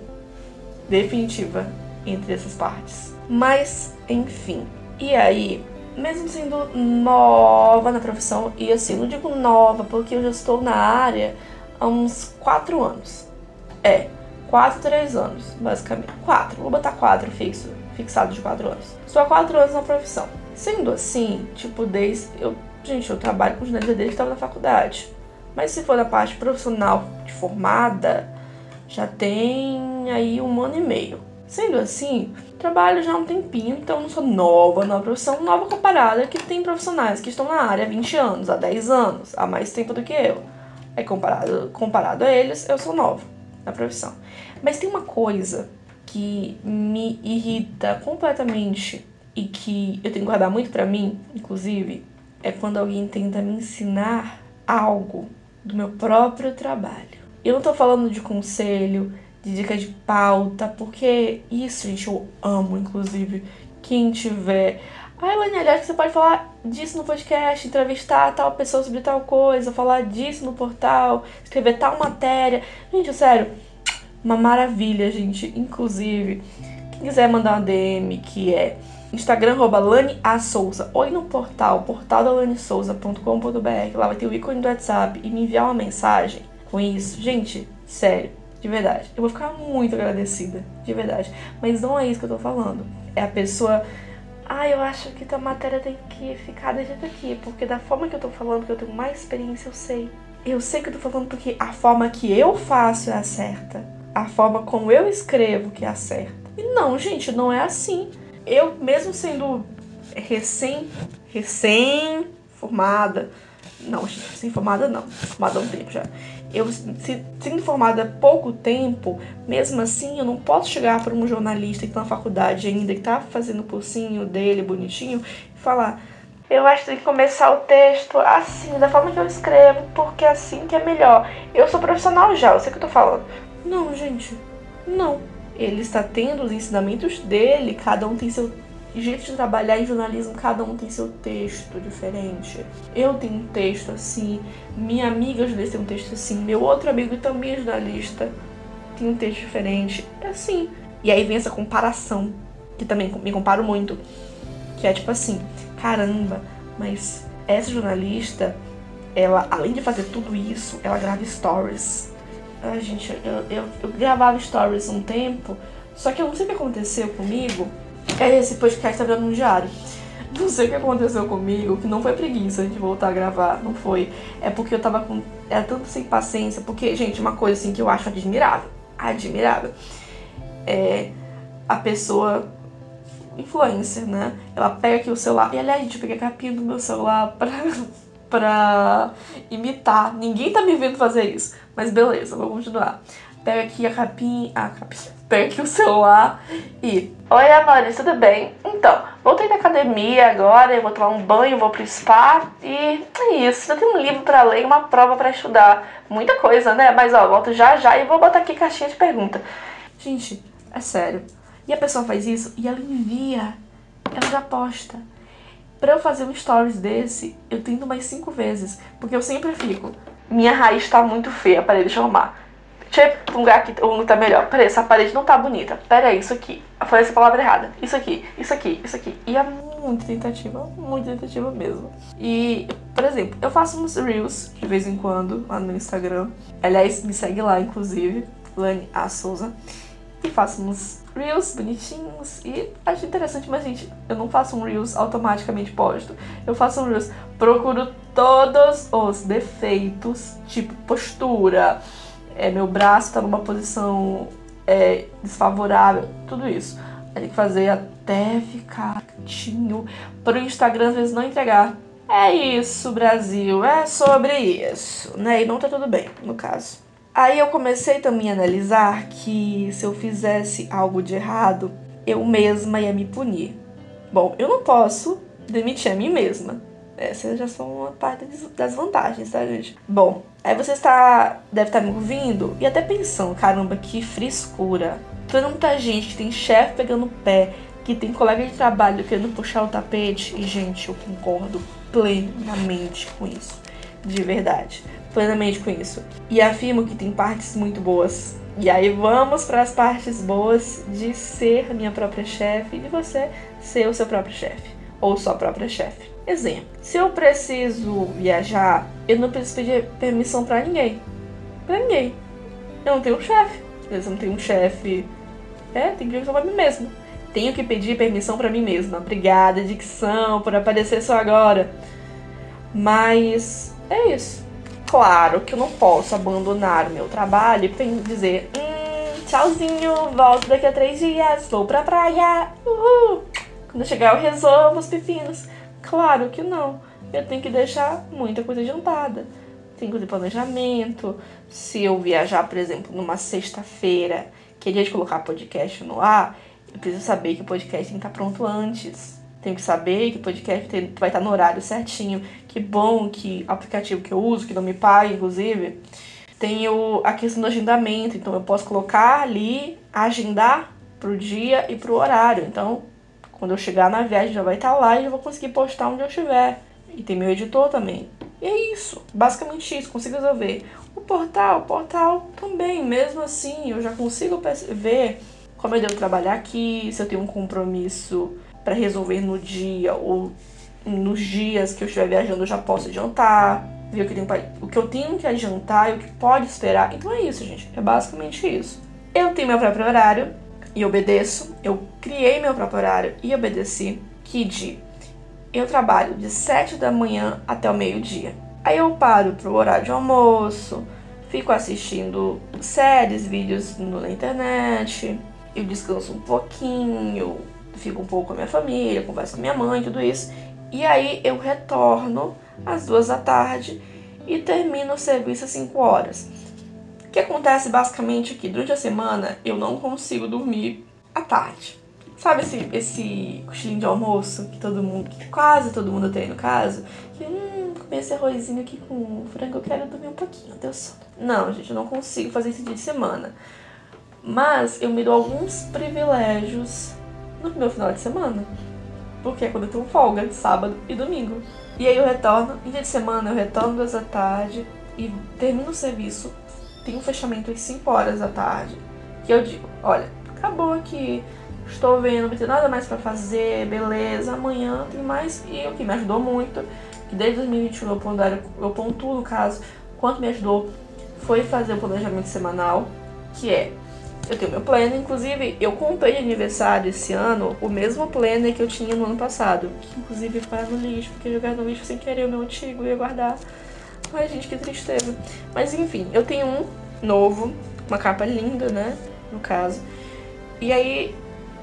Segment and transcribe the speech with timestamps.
[0.88, 1.66] definitiva
[2.06, 3.14] entre essas partes.
[3.28, 4.66] Mas, enfim.
[4.98, 5.64] E aí,
[5.96, 10.74] mesmo sendo nova na profissão, e assim, não digo nova porque eu já estou na
[10.74, 11.34] área
[11.78, 13.26] há uns 4 anos.
[13.82, 14.08] É,
[14.48, 16.12] 4, 3 anos, basicamente.
[16.24, 18.96] 4, vou botar 4 fixo, fixado de 4 anos.
[19.14, 20.26] Há 4 anos na profissão.
[20.54, 22.28] Sendo assim, tipo, desde.
[22.40, 25.08] Eu, gente, eu trabalho com jornalismo desde que estava na faculdade.
[25.54, 28.28] Mas se for da parte profissional de formada,
[28.86, 31.27] já tem aí um ano e meio.
[31.48, 36.26] Sendo assim, trabalho já há um tempinho, então não sou nova na profissão, nova comparada
[36.26, 39.72] que tem profissionais que estão na área há 20 anos, há 10 anos, há mais
[39.72, 40.42] tempo do que eu.
[40.94, 43.24] Aí comparado, comparado a eles, eu sou nova
[43.64, 44.14] na profissão.
[44.62, 45.70] Mas tem uma coisa
[46.04, 52.04] que me irrita completamente e que eu tenho que guardar muito para mim, inclusive,
[52.42, 55.30] é quando alguém tenta me ensinar algo
[55.64, 57.18] do meu próprio trabalho.
[57.42, 59.14] Eu não tô falando de conselho,
[59.48, 63.42] de dica de pauta, porque isso, gente, eu amo, inclusive,
[63.80, 64.82] quem tiver.
[65.20, 69.72] Ah, Elaine, aliás, você pode falar disso no podcast, entrevistar tal pessoa sobre tal coisa,
[69.72, 72.62] falar disso no portal, escrever tal matéria.
[72.92, 73.50] Gente, sério,
[74.22, 75.52] uma maravilha, gente.
[75.56, 76.42] Inclusive,
[76.92, 78.76] quem quiser mandar uma DM que é
[79.12, 80.38] Instagram, arroba Lani A.
[80.38, 85.44] Souza, ou ir no portal, portaldalanisouza.com.br, lá vai ter o ícone do WhatsApp e me
[85.44, 87.20] enviar uma mensagem com isso.
[87.20, 91.32] Gente, sério, de verdade, eu vou ficar muito agradecida, de verdade.
[91.62, 92.84] Mas não é isso que eu tô falando.
[93.14, 93.84] É a pessoa,
[94.46, 98.08] ah, eu acho que tua matéria tem que ficar desse jeito aqui, porque da forma
[98.08, 100.10] que eu tô falando, que eu tenho mais experiência, eu sei.
[100.44, 103.84] Eu sei que eu tô falando porque a forma que eu faço é a certa.
[104.14, 106.32] A forma como eu escrevo que é a certa.
[106.56, 108.10] E não, gente, não é assim
[108.48, 109.64] eu, mesmo sendo
[110.14, 110.88] recém,
[111.28, 113.30] recém formada,
[113.88, 116.04] não, recém formada não, formada há um tempo já.
[116.52, 121.26] Eu, se, sendo formada há pouco tempo, mesmo assim, eu não posso chegar para um
[121.26, 125.22] jornalista que está na faculdade ainda, que está fazendo o cursinho dele bonitinho,
[125.54, 126.00] e falar:
[126.48, 130.24] Eu acho que tem que começar o texto assim, da forma que eu escrevo, porque
[130.24, 131.28] é assim que é melhor.
[131.54, 133.24] Eu sou profissional já, eu sei o que eu tô falando.
[133.64, 134.34] Não, gente,
[134.86, 135.20] não.
[135.56, 138.50] Ele está tendo os ensinamentos dele, cada um tem seu
[138.94, 142.64] jeito de trabalhar em jornalismo, cada um tem seu texto diferente.
[142.94, 144.40] Eu tenho um texto assim,
[144.76, 148.30] minha amiga jornalista tem um texto assim, meu outro amigo também é jornalista
[148.98, 150.06] tem um texto diferente.
[150.20, 150.68] É assim.
[151.02, 152.32] E aí vem essa comparação,
[152.76, 153.98] que também me comparo muito.
[154.78, 155.40] Que é tipo assim,
[155.80, 156.40] caramba,
[156.78, 158.56] mas essa jornalista,
[159.14, 162.12] ela, além de fazer tudo isso, ela grava stories.
[162.62, 165.56] Ai, gente, eu, eu, eu gravava stories um tempo,
[165.94, 167.68] só que eu não sei o que aconteceu comigo
[168.38, 169.68] esse podcast tá virando um diário.
[170.38, 173.74] Não sei o que aconteceu comigo, que não foi preguiça de voltar a gravar, não
[173.74, 174.12] foi.
[174.40, 175.22] É porque eu tava com.
[175.48, 178.68] Era tanto sem paciência, porque, gente, uma coisa assim que eu acho admirável.
[178.98, 179.72] Admirável.
[180.66, 181.10] É
[181.68, 182.48] a pessoa
[183.36, 184.34] influencer, né?
[184.54, 185.54] Ela pega aqui o celular.
[185.54, 187.50] E aliás, gente, eu peguei a capinha do meu celular pra,
[188.28, 189.14] pra
[189.50, 190.14] imitar.
[190.14, 191.54] Ninguém tá me vendo fazer isso.
[191.74, 193.02] Mas beleza, vou continuar
[193.48, 196.42] pega aqui a capinha, a capinha, pega aqui o celular
[196.82, 197.14] e...
[197.30, 198.54] Oi, amores, tudo bem?
[198.64, 203.34] Então, voltei da academia agora, eu vou tomar um banho, vou pro spa e é
[203.34, 203.70] isso.
[203.70, 205.86] Eu tenho um livro para ler e uma prova para estudar.
[206.08, 206.90] Muita coisa, né?
[206.92, 209.42] Mas, ó, volto já já e vou botar aqui caixinha de pergunta.
[209.98, 210.42] Gente,
[210.72, 211.22] é sério.
[211.66, 213.52] E a pessoa faz isso e ela envia,
[214.10, 214.98] ela já posta.
[215.78, 219.92] Pra eu fazer um stories desse, eu tento mais cinco vezes, porque eu sempre fico...
[220.30, 222.34] Minha raiz tá muito feia, peraí, deixa eu arrumar.
[223.32, 224.48] Lugar aqui, um tá melhor.
[224.48, 225.78] Peraí, essa parede não tá bonita.
[225.88, 226.62] Peraí, isso aqui.
[226.80, 227.72] Eu falei essa palavra errada.
[227.80, 229.14] Isso aqui, isso aqui, isso aqui.
[229.26, 231.92] E é muito tentativa, muito tentativa mesmo.
[232.18, 236.30] E, por exemplo, eu faço uns reels de vez em quando lá no Instagram.
[236.62, 238.26] Aliás, me segue lá, inclusive,
[238.56, 239.08] Lani A.
[239.08, 239.52] Souza.
[240.22, 244.96] E faço uns reels bonitinhos e acho interessante, mas gente, eu não faço um reels
[244.96, 246.14] automaticamente posto.
[246.44, 251.80] Eu faço um reels, procuro todos os defeitos, tipo postura,
[252.38, 254.28] é, meu braço está numa posição
[254.66, 256.78] é, desfavorável, tudo isso.
[257.12, 259.84] Tem que fazer até ficar quietinho
[260.22, 261.76] para o Instagram às vezes não entregar.
[262.08, 265.42] É isso, Brasil, é sobre isso, né?
[265.42, 266.78] E não tá tudo bem, no caso.
[267.12, 271.72] Aí eu comecei também a analisar que se eu fizesse algo de errado,
[272.06, 273.58] eu mesma ia me punir.
[274.12, 275.18] Bom, eu não posso
[275.48, 276.62] demitir a mim mesma.
[276.96, 278.24] Essas já são uma parte
[278.56, 279.76] das vantagens, tá, gente?
[279.86, 284.98] Bom, aí você está, deve estar me ouvindo e até pensando, caramba, que frescura.
[285.26, 287.52] Tanta gente que tem chefe pegando pé,
[287.84, 290.34] que tem colega de trabalho querendo puxar o tapete.
[290.36, 293.60] E, gente, eu concordo plenamente com isso.
[294.04, 294.84] De verdade.
[295.12, 296.02] Plenamente com isso.
[296.30, 298.36] E afirmo que tem partes muito boas.
[298.58, 303.30] E aí vamos para as partes boas de ser minha própria chefe e você
[303.60, 304.76] ser o seu próprio chefe.
[305.00, 306.10] Ou sua própria chefe.
[306.26, 311.00] Exemplo, se eu preciso viajar, eu não preciso pedir permissão para ninguém.
[311.66, 312.14] Para ninguém.
[312.84, 313.62] Eu não tenho um chefe.
[313.90, 315.04] Eu não tenho um chefe.
[315.74, 316.88] É, tenho que permissão pra mim mesma.
[317.32, 318.98] Tenho que pedir permissão para mim mesma.
[318.98, 321.70] Obrigada, dicção, por aparecer só agora.
[322.74, 324.46] Mas é isso.
[324.86, 330.72] Claro que eu não posso abandonar meu trabalho e dizer: hum, tchauzinho, volto daqui a
[330.72, 332.48] três dias, vou pra praia.
[332.64, 333.24] Uhul.
[333.70, 335.46] Quando chegar, eu resolvo os pepinos.
[335.82, 336.80] Claro que não.
[337.12, 339.26] Eu tenho que deixar muita coisa adiantada.
[339.78, 341.16] Tenho que ter planejamento.
[341.48, 344.26] Se eu viajar, por exemplo, numa sexta-feira,
[344.60, 346.38] que é de colocar podcast no ar,
[346.72, 349.18] eu preciso saber que o podcast tem que estar pronto antes.
[349.40, 352.22] Tenho que saber que o podcast vai estar no horário certinho.
[352.46, 355.80] Que bom que aplicativo que eu uso, que não me paga, inclusive,
[356.38, 356.66] tem
[357.04, 358.16] a questão do agendamento.
[358.16, 362.44] Então eu posso colocar ali, agendar pro dia e pro horário.
[362.44, 362.82] Então
[363.32, 365.88] quando eu chegar na viagem já vai estar tá lá e eu vou conseguir postar
[365.88, 366.67] onde eu estiver.
[366.94, 368.08] E tem meu editor também.
[368.40, 370.64] E é isso, basicamente isso, consigo resolver.
[370.94, 374.40] O portal, o portal também, mesmo assim, eu já consigo
[374.70, 375.20] ver
[375.56, 380.30] como eu devo trabalhar aqui, se eu tenho um compromisso para resolver no dia ou
[380.86, 384.44] nos dias que eu estiver viajando eu já posso adiantar, ver o que, eu tenho,
[384.60, 386.94] o que eu tenho que adiantar e o que pode esperar.
[386.94, 388.80] Então é isso, gente, é basicamente isso.
[389.12, 390.32] Eu tenho meu próprio horário,
[390.78, 391.54] e obedeço.
[391.62, 394.00] Eu criei meu próprio horário e obedeci.
[394.22, 394.78] Que de
[395.58, 398.34] eu trabalho de 7 da manhã até o meio-dia.
[398.64, 400.86] Aí eu paro pro horário de almoço,
[401.28, 405.18] fico assistindo séries, vídeos na internet,
[405.54, 407.40] eu descanso um pouquinho,
[407.74, 410.32] fico um pouco com a minha família, converso com minha mãe, tudo isso.
[410.70, 413.80] E aí eu retorno às duas da tarde
[414.26, 416.28] e termino o serviço às 5 horas.
[417.06, 421.78] O que acontece basicamente é que durante a semana eu não consigo dormir à tarde.
[422.18, 426.34] Sabe esse, esse cochilinho de almoço que todo mundo, que quase todo mundo tem no
[426.34, 426.84] caso?
[427.16, 430.98] Que, hum, comer esse arrozinho aqui com frango, eu quero dormir um pouquinho, deu sono.
[431.16, 433.32] Não, gente, eu não consigo fazer esse dia de semana.
[434.20, 436.92] Mas eu me dou alguns privilégios
[437.40, 438.44] no meu final de semana.
[439.22, 441.40] Porque é quando eu tenho folga, sábado e domingo.
[441.78, 445.08] E aí eu retorno, em dia de semana eu retorno duas da tarde e
[445.38, 446.32] termino o serviço,
[446.84, 448.76] tem um fechamento às 5 horas da tarde.
[449.24, 451.22] Que eu digo, olha, acabou aqui,
[451.68, 455.44] estou vendo, não tem nada mais para fazer, beleza, amanhã tem mais.
[455.48, 456.64] E o que me ajudou muito,
[457.08, 459.62] que desde 2021 eu, pondero, eu pontuo no caso,
[459.98, 460.70] quanto me ajudou,
[461.20, 462.88] foi fazer o planejamento semanal,
[463.34, 463.72] que é
[464.28, 468.62] eu tenho meu planner, inclusive eu comprei de aniversário esse ano o mesmo planner que
[468.62, 469.70] eu tinha no ano passado.
[469.80, 472.94] Que inclusive para no lixo, porque jogar no lixo sem querer o meu antigo ia
[472.94, 473.38] guardar.
[474.12, 475.16] Ai gente, que tristeza.
[475.54, 476.66] Mas enfim, eu tenho um
[477.02, 477.54] novo,
[477.88, 478.96] uma capa linda, né?
[479.32, 479.80] No caso.
[480.60, 481.14] E aí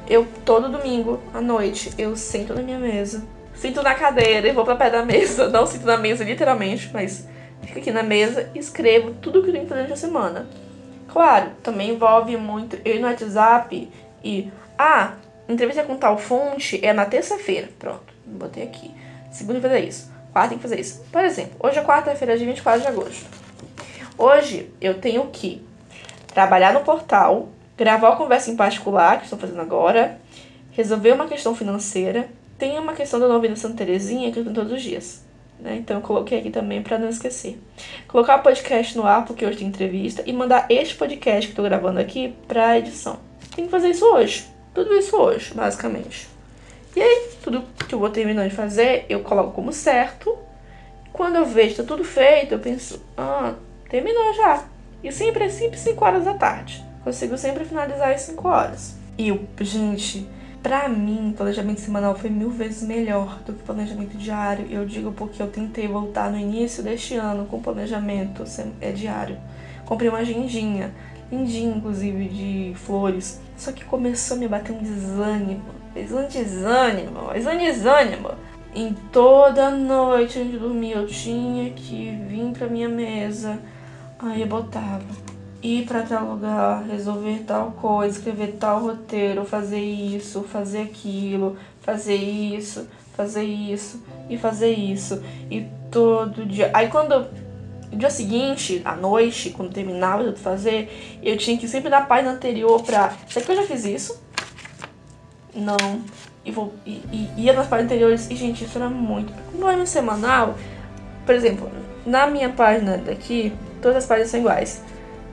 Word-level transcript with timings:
eu 0.07 0.27
todo 0.45 0.69
domingo 0.69 1.19
à 1.33 1.41
noite 1.41 1.91
eu 1.97 2.15
sento 2.15 2.53
na 2.53 2.61
minha 2.61 2.79
mesa, 2.79 3.25
sinto 3.55 3.81
na 3.81 3.95
cadeira 3.95 4.47
e 4.47 4.51
vou 4.51 4.65
para 4.65 4.75
pé 4.75 4.89
da 4.89 5.03
mesa, 5.03 5.47
não 5.49 5.65
sinto 5.65 5.85
na 5.85 5.97
mesa 5.97 6.23
literalmente, 6.23 6.89
mas 6.93 7.27
fico 7.61 7.79
aqui 7.79 7.91
na 7.91 8.03
mesa 8.03 8.49
e 8.53 8.59
escrevo 8.59 9.11
tudo 9.21 9.41
que 9.41 9.49
eu 9.49 9.53
tenho 9.53 9.65
durante 9.65 9.93
a 9.93 9.95
semana. 9.95 10.47
Claro, 11.07 11.51
também 11.63 11.91
envolve 11.91 12.35
muito 12.37 12.77
eu 12.83 12.95
ir 12.95 12.99
no 12.99 13.07
WhatsApp 13.07 13.89
e 14.23 14.51
ah, 14.77 15.13
entrevista 15.47 15.83
com 15.83 15.95
tal 15.95 16.17
fonte 16.17 16.83
é 16.85 16.91
na 16.91 17.05
terça-feira. 17.05 17.69
Pronto, 17.79 18.13
botei 18.25 18.63
aqui. 18.63 18.91
Segunda 19.31 19.61
fazer 19.61 19.85
isso. 19.85 20.11
Quarta 20.31 20.49
tem 20.49 20.57
que 20.57 20.61
fazer 20.63 20.79
isso. 20.79 21.01
Por 21.11 21.23
exemplo, 21.23 21.53
hoje 21.59 21.79
é 21.79 21.83
quarta-feira, 21.83 22.37
dia 22.37 22.45
24 22.45 22.81
de 22.81 22.87
agosto. 22.87 23.25
Hoje 24.17 24.69
eu 24.81 24.99
tenho 24.99 25.25
que 25.27 25.65
trabalhar 26.33 26.73
no 26.73 26.81
portal, 26.81 27.49
gravar 27.77 28.09
a 28.09 28.15
conversa 28.15 28.51
em 28.51 28.55
particular, 28.55 29.17
que 29.17 29.23
estou 29.23 29.39
fazendo 29.39 29.61
agora, 29.61 30.19
resolver 30.71 31.11
uma 31.11 31.27
questão 31.27 31.55
financeira, 31.55 32.29
tem 32.57 32.79
uma 32.79 32.93
questão 32.93 33.19
da 33.19 33.27
novena 33.27 33.55
Santa 33.55 33.77
Terezinha 33.77 34.31
que 34.31 34.39
eu 34.39 34.43
tenho 34.43 34.55
todos 34.55 34.71
os 34.71 34.81
dias. 34.81 35.23
Né? 35.59 35.77
Então 35.77 35.97
eu 35.97 36.01
coloquei 36.01 36.39
aqui 36.39 36.49
também 36.49 36.81
para 36.81 36.97
não 36.97 37.09
esquecer. 37.09 37.59
Colocar 38.07 38.37
o 38.37 38.43
podcast 38.43 38.97
no 38.97 39.05
ar, 39.05 39.25
porque 39.25 39.45
hoje 39.45 39.59
tem 39.59 39.67
entrevista, 39.67 40.23
e 40.25 40.33
mandar 40.33 40.65
este 40.69 40.95
podcast 40.95 41.47
que 41.47 41.51
estou 41.51 41.65
gravando 41.65 41.99
aqui 41.99 42.35
para 42.47 42.77
edição. 42.77 43.19
Tem 43.55 43.65
que 43.65 43.71
fazer 43.71 43.89
isso 43.89 44.05
hoje. 44.05 44.45
Tudo 44.73 44.93
isso 44.93 45.15
hoje, 45.15 45.53
basicamente. 45.53 46.27
E 46.95 47.01
aí, 47.01 47.29
tudo 47.41 47.63
que 47.87 47.95
eu 47.95 47.99
vou 47.99 48.09
terminando 48.09 48.49
de 48.49 48.55
fazer, 48.55 49.05
eu 49.09 49.21
coloco 49.21 49.51
como 49.51 49.71
certo. 49.71 50.37
Quando 51.11 51.37
eu 51.37 51.45
vejo 51.45 51.75
que 51.75 51.81
tá 51.81 51.83
tudo 51.83 52.03
feito, 52.03 52.53
eu 52.53 52.59
penso, 52.59 53.01
ah, 53.17 53.53
terminou 53.89 54.33
já. 54.33 54.65
E 55.03 55.11
sempre 55.11 55.45
é 55.45 55.49
sempre 55.49 55.77
5 55.77 56.03
horas 56.03 56.25
da 56.25 56.33
tarde. 56.33 56.83
Consigo 57.05 57.37
sempre 57.37 57.63
finalizar 57.63 58.11
às 58.11 58.21
5 58.21 58.47
horas. 58.47 58.95
E 59.17 59.31
gente, 59.61 60.27
Pra 60.65 60.89
mim, 60.89 61.31
planejamento 61.37 61.79
semanal 61.79 62.15
foi 62.15 62.27
mil 62.27 62.49
vezes 62.49 62.81
melhor 62.81 63.39
do 63.45 63.53
que 63.53 63.61
planejamento 63.61 64.17
diário. 64.17 64.65
Eu 64.67 64.83
digo 64.83 65.11
porque 65.11 65.39
eu 65.39 65.45
tentei 65.45 65.87
voltar 65.87 66.31
no 66.31 66.39
início 66.39 66.81
deste 66.81 67.13
ano 67.13 67.45
com 67.45 67.61
planejamento 67.61 68.43
é 68.81 68.91
diário. 68.91 69.37
Comprei 69.85 70.09
uma 70.09 70.17
agendinha, 70.17 70.91
lindinha 71.31 71.75
inclusive, 71.75 72.27
de 72.29 72.73
flores. 72.77 73.39
Só 73.55 73.71
que 73.71 73.85
começou 73.85 74.37
a 74.37 74.39
me 74.39 74.47
bater 74.47 74.71
um 74.71 74.81
desânimo. 74.81 75.65
Um 75.95 76.27
desânimo, 76.27 77.19
um 77.29 77.57
desânimo. 77.59 78.31
Em 78.73 78.91
toda 79.11 79.69
noite 79.69 80.39
antes 80.39 80.53
de 80.53 80.57
dormir 80.57 80.93
eu 80.93 81.05
tinha 81.05 81.69
que 81.73 82.09
vir 82.27 82.51
pra 82.53 82.65
minha 82.65 82.89
mesa. 82.89 83.59
Aí 84.17 84.41
eu 84.41 84.47
botava 84.47 85.34
ir 85.65 85.85
para 85.85 86.03
tal 86.03 86.25
lugar, 86.25 86.83
resolver 86.83 87.43
tal 87.45 87.71
coisa, 87.71 88.17
escrever 88.17 88.57
tal 88.59 88.81
roteiro, 88.81 89.43
fazer 89.45 89.81
isso, 89.81 90.43
fazer 90.43 90.81
aquilo, 90.83 91.57
fazer 91.81 92.15
isso, 92.15 92.87
fazer 93.15 93.43
isso 93.43 94.03
e 94.29 94.37
fazer 94.37 94.71
isso. 94.71 95.21
E 95.49 95.67
todo 95.89 96.45
dia. 96.45 96.69
Aí 96.73 96.87
quando 96.87 97.27
no 97.91 97.97
dia 97.97 98.09
seguinte, 98.09 98.81
à 98.83 98.95
noite, 98.95 99.51
quando 99.51 99.71
terminava 99.71 100.31
de 100.31 100.39
fazer, 100.39 101.19
eu 101.23 101.37
tinha 101.37 101.57
que 101.57 101.67
sempre 101.67 101.89
na 101.89 102.01
página 102.01 102.31
anterior 102.31 102.83
pra. 102.83 103.13
Será 103.29 103.45
que 103.45 103.51
eu 103.51 103.55
já 103.55 103.63
fiz 103.63 103.85
isso? 103.85 104.21
Não. 105.53 106.01
E, 106.43 106.51
vou, 106.51 106.73
e, 106.85 107.01
e 107.11 107.33
ia 107.37 107.53
nas 107.53 107.67
páginas 107.67 107.91
anteriores 107.91 108.29
e, 108.29 108.35
gente, 108.35 108.65
isso 108.65 108.77
era 108.77 108.89
muito. 108.89 109.33
No 109.53 109.65
ano 109.65 109.87
semanal, 109.87 110.55
por 111.25 111.33
exemplo, 111.33 111.71
na 112.05 112.27
minha 112.27 112.49
página 112.49 112.97
daqui, 112.97 113.51
todas 113.81 113.97
as 113.97 114.05
páginas 114.05 114.29
são 114.29 114.39
iguais. 114.39 114.83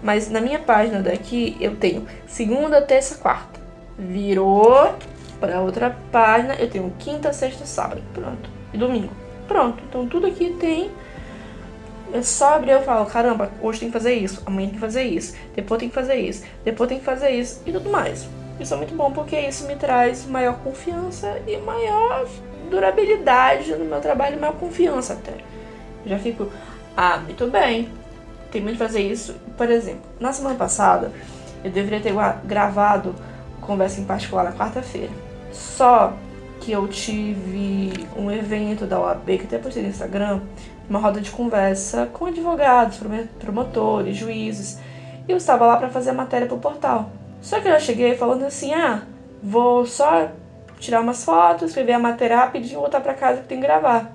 Mas 0.02 0.28
na 0.28 0.40
minha 0.40 0.58
página 0.58 1.00
daqui 1.00 1.56
eu 1.60 1.76
tenho 1.76 2.06
segunda, 2.26 2.82
terça, 2.82 3.16
quarta. 3.16 3.60
Virou 3.96 4.94
para 5.38 5.60
outra 5.60 5.96
página, 6.10 6.54
eu 6.54 6.68
tenho 6.68 6.92
quinta, 6.98 7.32
sexta, 7.32 7.64
sábado. 7.64 8.02
Pronto. 8.12 8.50
E 8.72 8.78
domingo. 8.78 9.12
Pronto. 9.46 9.82
Então 9.88 10.06
tudo 10.06 10.26
aqui 10.26 10.56
tem. 10.58 10.90
É 12.12 12.20
só 12.20 12.56
abrir 12.56 12.72
eu 12.72 12.82
falo, 12.82 13.06
caramba, 13.06 13.50
hoje 13.62 13.80
tem 13.80 13.88
que 13.88 13.92
fazer 13.92 14.12
isso, 14.12 14.42
amanhã 14.44 14.66
tem 14.66 14.74
que 14.74 14.80
fazer 14.80 15.02
isso, 15.04 15.34
depois 15.56 15.80
tem 15.80 15.88
que 15.88 15.94
fazer 15.94 16.16
isso, 16.16 16.44
depois 16.62 16.86
tem 16.86 16.98
que 16.98 17.04
fazer 17.06 17.30
isso 17.30 17.62
e 17.64 17.72
tudo 17.72 17.88
mais. 17.88 18.28
Isso 18.60 18.74
é 18.74 18.76
muito 18.76 18.94
bom 18.94 19.10
porque 19.10 19.38
isso 19.38 19.66
me 19.66 19.76
traz 19.76 20.26
maior 20.26 20.58
confiança 20.58 21.40
e 21.46 21.56
maior 21.56 22.26
durabilidade 22.70 23.74
no 23.76 23.86
meu 23.86 23.98
trabalho, 24.00 24.38
maior 24.38 24.56
confiança 24.56 25.14
até. 25.14 25.32
Já 26.04 26.18
fico, 26.18 26.50
ah, 26.94 27.16
muito 27.16 27.46
bem, 27.46 27.88
termino 28.52 28.72
de 28.72 28.78
fazer 28.78 29.00
isso. 29.00 29.34
Por 29.56 29.68
exemplo, 29.70 30.02
na 30.20 30.32
semana 30.32 30.54
passada, 30.54 31.10
eu 31.64 31.70
deveria 31.70 32.00
ter 32.00 32.14
gravado 32.44 33.14
conversa 33.60 34.00
em 34.00 34.04
particular 34.04 34.44
na 34.44 34.52
quarta-feira. 34.52 35.10
Só 35.50 36.12
que 36.60 36.72
eu 36.72 36.86
tive 36.86 38.06
um 38.16 38.30
evento 38.30 38.86
da 38.86 39.00
OAB, 39.00 39.26
que 39.26 39.44
até 39.44 39.58
postei 39.58 39.82
no 39.82 39.88
Instagram, 39.88 40.40
uma 40.88 40.98
roda 40.98 41.20
de 41.20 41.30
conversa 41.30 42.06
com 42.12 42.26
advogados, 42.26 43.00
promotores, 43.38 44.16
juízes. 44.16 44.78
E 45.26 45.32
eu 45.32 45.36
estava 45.36 45.66
lá 45.66 45.76
para 45.76 45.88
fazer 45.88 46.10
a 46.10 46.14
matéria 46.14 46.46
para 46.46 46.56
o 46.56 46.60
portal. 46.60 47.10
Só 47.40 47.60
que 47.60 47.68
eu 47.68 47.80
cheguei 47.80 48.16
falando 48.16 48.44
assim: 48.44 48.72
ah, 48.74 49.02
vou 49.42 49.86
só 49.86 50.28
tirar 50.78 51.00
umas 51.00 51.24
fotos, 51.24 51.68
escrever 51.68 51.92
a 51.92 51.98
matéria 51.98 52.36
rapidinho 52.36 52.78
e 52.78 52.80
voltar 52.80 53.00
para 53.00 53.14
casa 53.14 53.40
que 53.40 53.48
tem 53.48 53.60
que 53.60 53.66
gravar. 53.66 54.12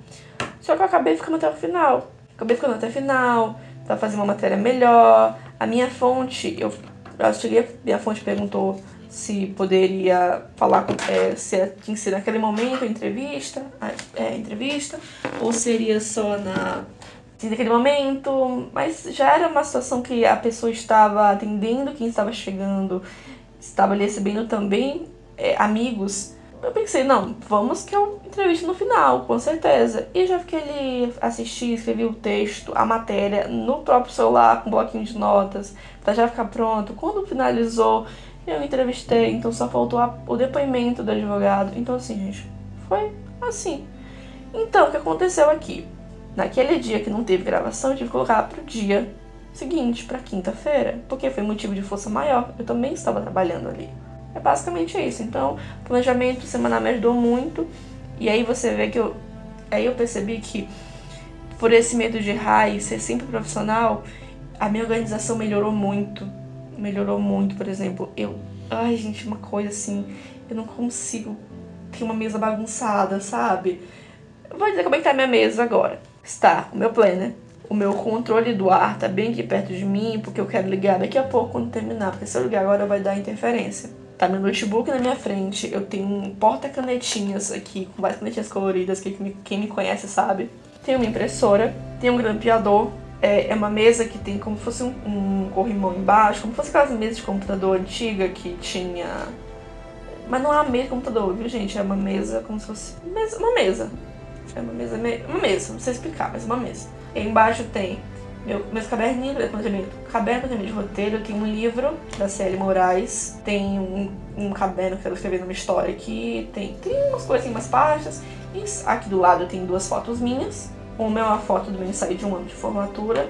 Só 0.61 0.75
que 0.75 0.81
eu 0.81 0.85
acabei 0.85 1.15
ficando 1.15 1.37
até 1.37 1.49
o 1.49 1.53
final. 1.53 2.11
Acabei 2.35 2.55
ficando 2.55 2.75
até 2.75 2.87
o 2.87 2.91
final, 2.91 3.59
para 3.87 3.97
fazer 3.97 4.17
uma 4.17 4.25
matéria 4.25 4.57
melhor. 4.57 5.39
A 5.57 5.65
minha 5.65 5.89
fonte, 5.89 6.55
eu, 6.59 6.71
eu 7.17 7.33
cheguei, 7.33 7.65
minha 7.83 7.97
fonte 7.97 8.21
perguntou 8.21 8.79
se 9.09 9.47
poderia 9.57 10.43
falar 10.57 10.85
é, 11.09 11.33
se 11.35 11.55
é, 11.55 11.67
tinha 11.81 11.95
que 11.95 12.01
ser 12.01 12.11
naquele 12.11 12.37
momento 12.37 12.83
entrevista, 12.83 13.65
é, 14.15 14.35
entrevista, 14.35 14.99
ou 15.39 15.53
seria 15.53 15.99
só 16.01 16.37
na 16.37 16.83
naquele 17.43 17.69
momento, 17.69 18.67
mas 18.73 19.03
já 19.11 19.35
era 19.35 19.47
uma 19.47 19.63
situação 19.63 20.01
que 20.01 20.25
a 20.25 20.35
pessoa 20.35 20.71
estava 20.71 21.29
atendendo 21.29 21.93
quem 21.93 22.07
estava 22.07 22.33
chegando, 22.33 23.03
estava 23.59 23.93
recebendo 23.93 24.47
também 24.47 25.05
é, 25.37 25.55
amigos 25.55 26.33
eu 26.63 26.71
pensei, 26.71 27.03
não, 27.03 27.35
vamos 27.47 27.83
que 27.83 27.95
eu 27.95 28.19
entrevisto 28.25 28.65
no 28.65 28.73
final, 28.73 29.25
com 29.25 29.37
certeza. 29.37 30.07
E 30.13 30.25
já 30.25 30.39
fiquei 30.39 30.59
ali, 30.59 31.13
assisti, 31.21 31.73
escrevi 31.73 32.05
o 32.05 32.13
texto, 32.13 32.71
a 32.75 32.85
matéria 32.85 33.47
no 33.47 33.79
próprio 33.79 34.13
celular, 34.13 34.63
com 34.63 34.69
um 34.69 34.71
bloquinho 34.71 35.03
de 35.03 35.17
notas, 35.17 35.75
pra 36.03 36.13
já 36.13 36.27
ficar 36.27 36.45
pronto. 36.45 36.93
Quando 36.93 37.25
finalizou, 37.27 38.05
eu 38.45 38.61
entrevistei, 38.63 39.31
então 39.31 39.51
só 39.51 39.69
faltou 39.69 39.99
a, 39.99 40.17
o 40.25 40.35
depoimento 40.35 41.03
do 41.03 41.11
advogado. 41.11 41.73
Então, 41.75 41.95
assim, 41.95 42.15
gente, 42.15 42.49
foi 42.87 43.11
assim. 43.41 43.85
Então, 44.53 44.87
o 44.87 44.91
que 44.91 44.97
aconteceu 44.97 45.49
aqui? 45.49 45.85
Naquele 46.35 46.79
dia 46.79 46.99
que 46.99 47.09
não 47.09 47.23
teve 47.23 47.43
gravação, 47.43 47.91
eu 47.91 47.97
tive 47.97 48.09
que 48.09 48.11
colocar 48.11 48.43
pro 48.43 48.63
dia 48.63 49.13
seguinte, 49.53 50.05
pra 50.05 50.19
quinta-feira, 50.19 50.99
porque 51.09 51.29
foi 51.29 51.43
motivo 51.43 51.73
de 51.73 51.81
força 51.81 52.09
maior. 52.09 52.53
Eu 52.57 52.65
também 52.65 52.93
estava 52.93 53.21
trabalhando 53.21 53.69
ali. 53.69 53.89
É 54.37 54.39
basicamente 54.39 54.95
isso. 54.99 55.23
Então, 55.23 55.57
planejamento 55.83 56.45
semanal 56.45 56.79
me 56.79 56.91
ajudou 56.91 57.15
muito. 57.15 57.67
E 58.19 58.29
aí 58.29 58.43
você 58.43 58.75
vê 58.75 58.87
que 58.87 58.99
eu. 58.99 59.15
Aí 59.71 59.85
eu 59.85 59.95
percebi 59.95 60.37
que 60.37 60.69
por 61.57 61.73
esse 61.73 61.95
medo 61.95 62.19
de 62.19 62.29
errar 62.29 62.69
e 62.69 62.79
ser 62.79 62.99
sempre 62.99 63.25
profissional, 63.25 64.03
a 64.59 64.69
minha 64.69 64.83
organização 64.83 65.35
melhorou 65.35 65.71
muito. 65.71 66.27
Melhorou 66.77 67.19
muito, 67.19 67.55
por 67.55 67.67
exemplo, 67.67 68.11
eu. 68.15 68.37
Ai, 68.69 68.95
gente, 68.95 69.25
uma 69.25 69.37
coisa 69.37 69.69
assim. 69.69 70.05
Eu 70.47 70.55
não 70.55 70.65
consigo 70.65 71.35
ter 71.91 72.03
uma 72.03 72.13
mesa 72.13 72.37
bagunçada, 72.37 73.19
sabe? 73.19 73.81
Vou 74.55 74.69
dizer 74.69 74.83
como 74.83 74.93
é 74.93 74.99
que 74.99 75.03
tá 75.03 75.11
a 75.11 75.15
minha 75.15 75.27
mesa 75.27 75.63
agora. 75.63 75.99
Está 76.23 76.69
o 76.71 76.77
meu 76.77 76.91
planner, 76.91 77.33
o 77.67 77.73
meu 77.73 77.93
controle 77.93 78.53
do 78.53 78.69
ar 78.69 78.99
tá 78.99 79.07
bem 79.07 79.31
aqui 79.31 79.41
perto 79.41 79.73
de 79.73 79.83
mim, 79.83 80.21
porque 80.23 80.39
eu 80.39 80.45
quero 80.45 80.69
ligar 80.69 80.99
daqui 80.99 81.17
a 81.17 81.23
pouco 81.23 81.53
quando 81.53 81.71
terminar, 81.71 82.11
porque 82.11 82.27
se 82.27 82.37
eu 82.37 82.43
ligar 82.43 82.61
agora 82.61 82.85
vai 82.85 82.99
dar 82.99 83.17
interferência. 83.17 83.89
Tá 84.17 84.27
meu 84.27 84.39
notebook 84.39 84.89
na 84.89 84.97
minha 84.97 85.15
frente, 85.15 85.71
eu 85.71 85.85
tenho 85.85 86.07
um 86.07 86.33
porta-canetinhas 86.33 87.51
aqui, 87.51 87.87
com 87.95 88.01
várias 88.01 88.19
canetinhas 88.19 88.47
coloridas, 88.47 88.99
que 88.99 89.11
quem 89.43 89.59
me 89.59 89.67
conhece 89.67 90.07
sabe. 90.07 90.49
Tenho 90.83 90.97
uma 90.97 91.05
impressora, 91.05 91.75
tenho 92.01 92.13
um 92.13 92.17
grampeador, 92.17 92.89
é, 93.21 93.49
é 93.49 93.53
uma 93.53 93.69
mesa 93.69 94.05
que 94.05 94.17
tem 94.17 94.39
como 94.39 94.57
se 94.57 94.63
fosse 94.63 94.81
um, 94.81 94.93
um 95.05 95.49
corrimão 95.53 95.95
embaixo, 95.95 96.41
como 96.41 96.53
se 96.53 96.57
fosse 96.57 96.69
aquelas 96.69 96.97
mesas 96.97 97.17
de 97.17 97.23
computador 97.23 97.79
antiga 97.79 98.27
que 98.29 98.57
tinha. 98.59 99.07
Mas 100.27 100.41
não 100.41 100.51
é 100.51 100.61
uma 100.61 100.69
mesa 100.69 100.85
de 100.85 100.89
computador, 100.89 101.33
viu, 101.35 101.47
gente? 101.47 101.77
É 101.77 101.81
uma 101.81 101.95
mesa 101.95 102.43
como 102.45 102.59
se 102.59 102.65
fosse. 102.65 102.95
Uma 103.05 103.53
mesa. 103.53 103.91
É 104.55 104.59
uma 104.59 104.73
mesa. 104.73 104.95
Uma 105.29 105.39
mesa, 105.39 105.73
não 105.73 105.79
sei 105.79 105.93
explicar, 105.93 106.31
mas 106.33 106.43
uma 106.43 106.57
mesa. 106.57 106.89
E 107.13 107.21
embaixo 107.21 107.63
tem 107.65 107.99
meu, 108.47 108.65
meus 108.71 108.87
caderninhos, 108.87 109.37
caderno 110.09 110.57
de 110.57 110.71
roteiro, 110.71 111.19
tem 111.19 111.35
um 111.35 111.45
livro 111.45 111.95
da 112.17 112.29
Célia 112.29 112.57
Moraes, 112.57 113.37
tem 113.43 113.77
um, 113.77 114.09
um 114.37 114.51
caderno 114.51 114.95
que 114.95 115.05
eu 115.05 115.13
escrevi 115.13 115.37
numa 115.39 115.51
história 115.51 115.93
aqui, 115.93 116.49
tem, 116.53 116.73
tem 116.75 117.09
umas 117.09 117.25
coisas, 117.25 117.45
umas 117.49 117.67
pastas. 117.67 118.21
E 118.55 118.63
aqui 118.85 119.09
do 119.09 119.19
lado 119.19 119.45
tem 119.47 119.65
duas 119.65 119.87
fotos 119.87 120.21
minhas. 120.21 120.69
Uma 120.97 121.19
é 121.19 121.23
uma 121.23 121.39
foto 121.39 121.69
do 121.69 121.77
meu 121.77 121.87
ensaio 121.87 122.15
de 122.15 122.25
um 122.25 122.35
ano 122.35 122.45
de 122.45 122.55
formatura, 122.55 123.29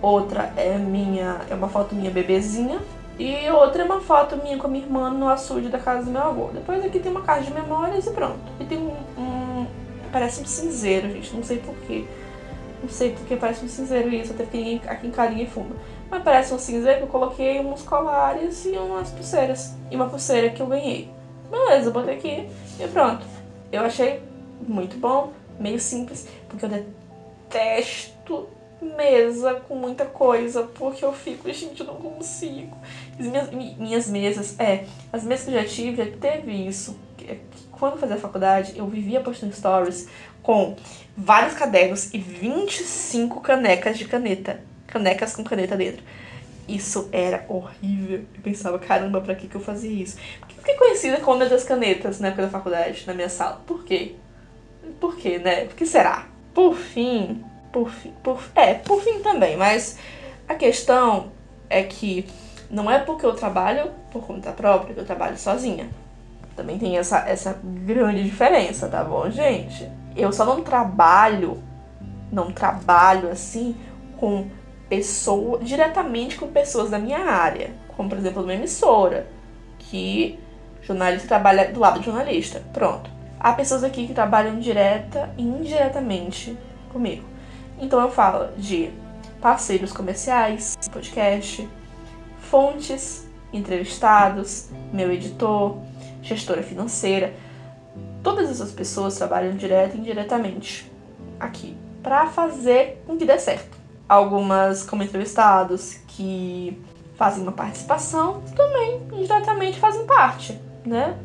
outra 0.00 0.52
é 0.56 0.78
minha, 0.78 1.40
é 1.50 1.54
uma 1.54 1.68
foto 1.68 1.94
minha 1.94 2.10
bebezinha, 2.10 2.78
e 3.18 3.50
outra 3.50 3.82
é 3.82 3.84
uma 3.84 4.00
foto 4.00 4.36
minha 4.36 4.56
com 4.56 4.66
a 4.66 4.70
minha 4.70 4.84
irmã 4.84 5.10
no 5.10 5.28
açude 5.28 5.68
da 5.68 5.78
casa 5.78 6.04
do 6.04 6.10
meu 6.10 6.22
avô. 6.22 6.50
Depois 6.54 6.82
aqui 6.84 7.00
tem 7.00 7.10
uma 7.10 7.20
caixa 7.20 7.50
de 7.50 7.52
memórias 7.52 8.06
e 8.06 8.10
pronto. 8.10 8.38
E 8.60 8.64
tem 8.64 8.78
um, 8.78 8.94
um 9.20 9.66
parece 10.10 10.40
um 10.40 10.46
cinzeiro, 10.46 11.10
gente, 11.10 11.34
não 11.34 11.42
sei 11.42 11.58
porquê. 11.58 12.04
Não 12.82 12.88
sei 12.88 13.12
porque 13.12 13.36
parece 13.36 13.64
um 13.64 13.68
cinzeiro 13.68 14.08
isso, 14.12 14.32
até 14.32 14.44
que 14.44 14.80
aqui 14.86 15.06
em 15.06 15.10
carinha 15.10 15.44
e 15.44 15.46
fuma. 15.46 15.76
Mas 16.10 16.22
parece 16.22 16.52
um 16.52 16.58
cinzeiro 16.58 16.98
que 16.98 17.04
eu 17.04 17.08
coloquei 17.08 17.60
uns 17.60 17.82
colares 17.82 18.66
e 18.66 18.70
umas 18.70 19.10
pulseiras. 19.10 19.72
E 19.90 19.94
uma 19.94 20.08
pulseira 20.08 20.50
que 20.50 20.60
eu 20.60 20.66
ganhei. 20.66 21.08
Beleza, 21.50 21.88
eu 21.88 21.92
botei 21.92 22.16
aqui 22.16 22.48
e 22.80 22.88
pronto. 22.88 23.24
Eu 23.70 23.82
achei 23.82 24.20
muito 24.66 24.96
bom, 24.96 25.32
meio 25.58 25.78
simples, 25.78 26.28
porque 26.48 26.64
eu 26.64 26.68
detesto 26.68 28.48
mesa 28.82 29.54
com 29.68 29.76
muita 29.76 30.04
coisa, 30.04 30.64
porque 30.64 31.04
eu 31.04 31.12
fico, 31.12 31.50
gente, 31.52 31.80
eu 31.80 31.86
não 31.86 31.94
consigo. 31.96 32.76
As 33.18 33.26
minhas, 33.26 33.50
minhas 33.50 34.08
mesas, 34.08 34.58
é, 34.58 34.86
as 35.12 35.22
mesas 35.22 35.44
que 35.44 35.52
eu 35.52 35.62
já 35.62 35.68
tive, 35.68 36.04
já 36.04 36.10
teve 36.18 36.52
isso. 36.52 36.98
Quando 37.70 37.94
eu 37.94 37.98
fazia 37.98 38.16
faculdade, 38.16 38.76
eu 38.76 38.86
vivia 38.86 39.20
postando 39.20 39.54
stories 39.54 40.08
com 40.42 40.76
vários 41.16 41.54
cadernos 41.54 42.12
e 42.12 42.18
25 42.18 43.40
canecas 43.40 43.98
de 43.98 44.04
caneta. 44.04 44.60
Canecas 44.86 45.34
com 45.34 45.44
caneta 45.44 45.76
dentro. 45.76 46.02
Isso 46.68 47.08
era 47.12 47.44
horrível. 47.48 48.24
Eu 48.34 48.42
pensava, 48.42 48.78
caramba, 48.78 49.20
pra 49.20 49.34
que, 49.34 49.48
que 49.48 49.54
eu 49.54 49.60
fazia 49.60 49.90
isso? 49.90 50.16
Por 50.40 50.48
que 50.48 50.54
eu 50.54 50.58
fiquei 50.58 50.74
conhecida 50.76 51.18
como 51.18 51.38
das 51.40 51.64
canetas 51.64 52.20
na 52.20 52.28
época 52.28 52.42
da 52.42 52.48
faculdade, 52.48 53.04
na 53.06 53.14
minha 53.14 53.28
sala? 53.28 53.60
Por 53.66 53.84
quê? 53.84 54.14
Por 55.00 55.16
quê, 55.16 55.38
né? 55.38 55.64
Por 55.64 55.76
que 55.76 55.86
será? 55.86 56.26
Por 56.54 56.74
fim, 56.74 57.44
por 57.72 57.90
fim, 57.90 58.12
por, 58.22 58.40
é, 58.54 58.74
por 58.74 59.02
fim 59.02 59.20
também, 59.20 59.56
mas 59.56 59.98
a 60.46 60.54
questão 60.54 61.32
é 61.70 61.82
que 61.82 62.26
não 62.70 62.90
é 62.90 62.98
porque 62.98 63.24
eu 63.24 63.34
trabalho 63.34 63.90
por 64.10 64.26
conta 64.26 64.52
própria 64.52 64.94
que 64.94 65.00
eu 65.00 65.06
trabalho 65.06 65.38
sozinha. 65.38 65.88
Também 66.54 66.78
tem 66.78 66.98
essa, 66.98 67.26
essa 67.26 67.58
grande 67.64 68.22
diferença, 68.22 68.88
tá 68.88 69.02
bom, 69.02 69.30
gente? 69.30 69.88
Eu 70.16 70.32
só 70.32 70.44
não 70.44 70.62
trabalho, 70.62 71.62
não 72.30 72.52
trabalho 72.52 73.30
assim 73.30 73.76
com 74.18 74.48
pessoas, 74.88 75.64
diretamente 75.64 76.36
com 76.36 76.48
pessoas 76.48 76.90
da 76.90 76.98
minha 76.98 77.18
área. 77.18 77.70
Como, 77.96 78.08
por 78.08 78.18
exemplo, 78.18 78.42
uma 78.42 78.54
emissora, 78.54 79.26
que 79.78 80.38
jornalista 80.82 81.28
trabalha 81.28 81.72
do 81.72 81.80
lado 81.80 82.00
do 82.00 82.04
jornalista. 82.04 82.62
Pronto. 82.72 83.10
Há 83.38 83.52
pessoas 83.52 83.82
aqui 83.82 84.06
que 84.06 84.14
trabalham 84.14 84.58
direta 84.58 85.30
e 85.36 85.42
indiretamente 85.42 86.56
comigo. 86.92 87.24
Então 87.80 88.00
eu 88.00 88.10
falo 88.10 88.48
de 88.56 88.90
parceiros 89.40 89.92
comerciais, 89.92 90.76
podcast, 90.92 91.68
fontes, 92.38 93.26
entrevistados, 93.52 94.68
meu 94.92 95.10
editor, 95.10 95.78
gestora 96.22 96.62
financeira. 96.62 97.34
Todas 98.22 98.50
essas 98.50 98.70
pessoas 98.70 99.16
trabalham 99.16 99.56
direto 99.56 99.96
e 99.96 100.00
indiretamente 100.00 100.90
aqui 101.38 101.76
para 102.02 102.26
fazer 102.26 103.02
com 103.06 103.16
que 103.16 103.24
dê 103.24 103.38
certo. 103.38 103.76
Algumas 104.08 104.84
como 104.84 105.02
entrevistados 105.02 105.94
que 106.08 106.80
fazem 107.16 107.42
uma 107.42 107.52
participação 107.52 108.42
também 108.56 109.00
indiretamente 109.12 109.78
fazem 109.78 110.04
parte, 110.06 110.58
né? 110.84 111.16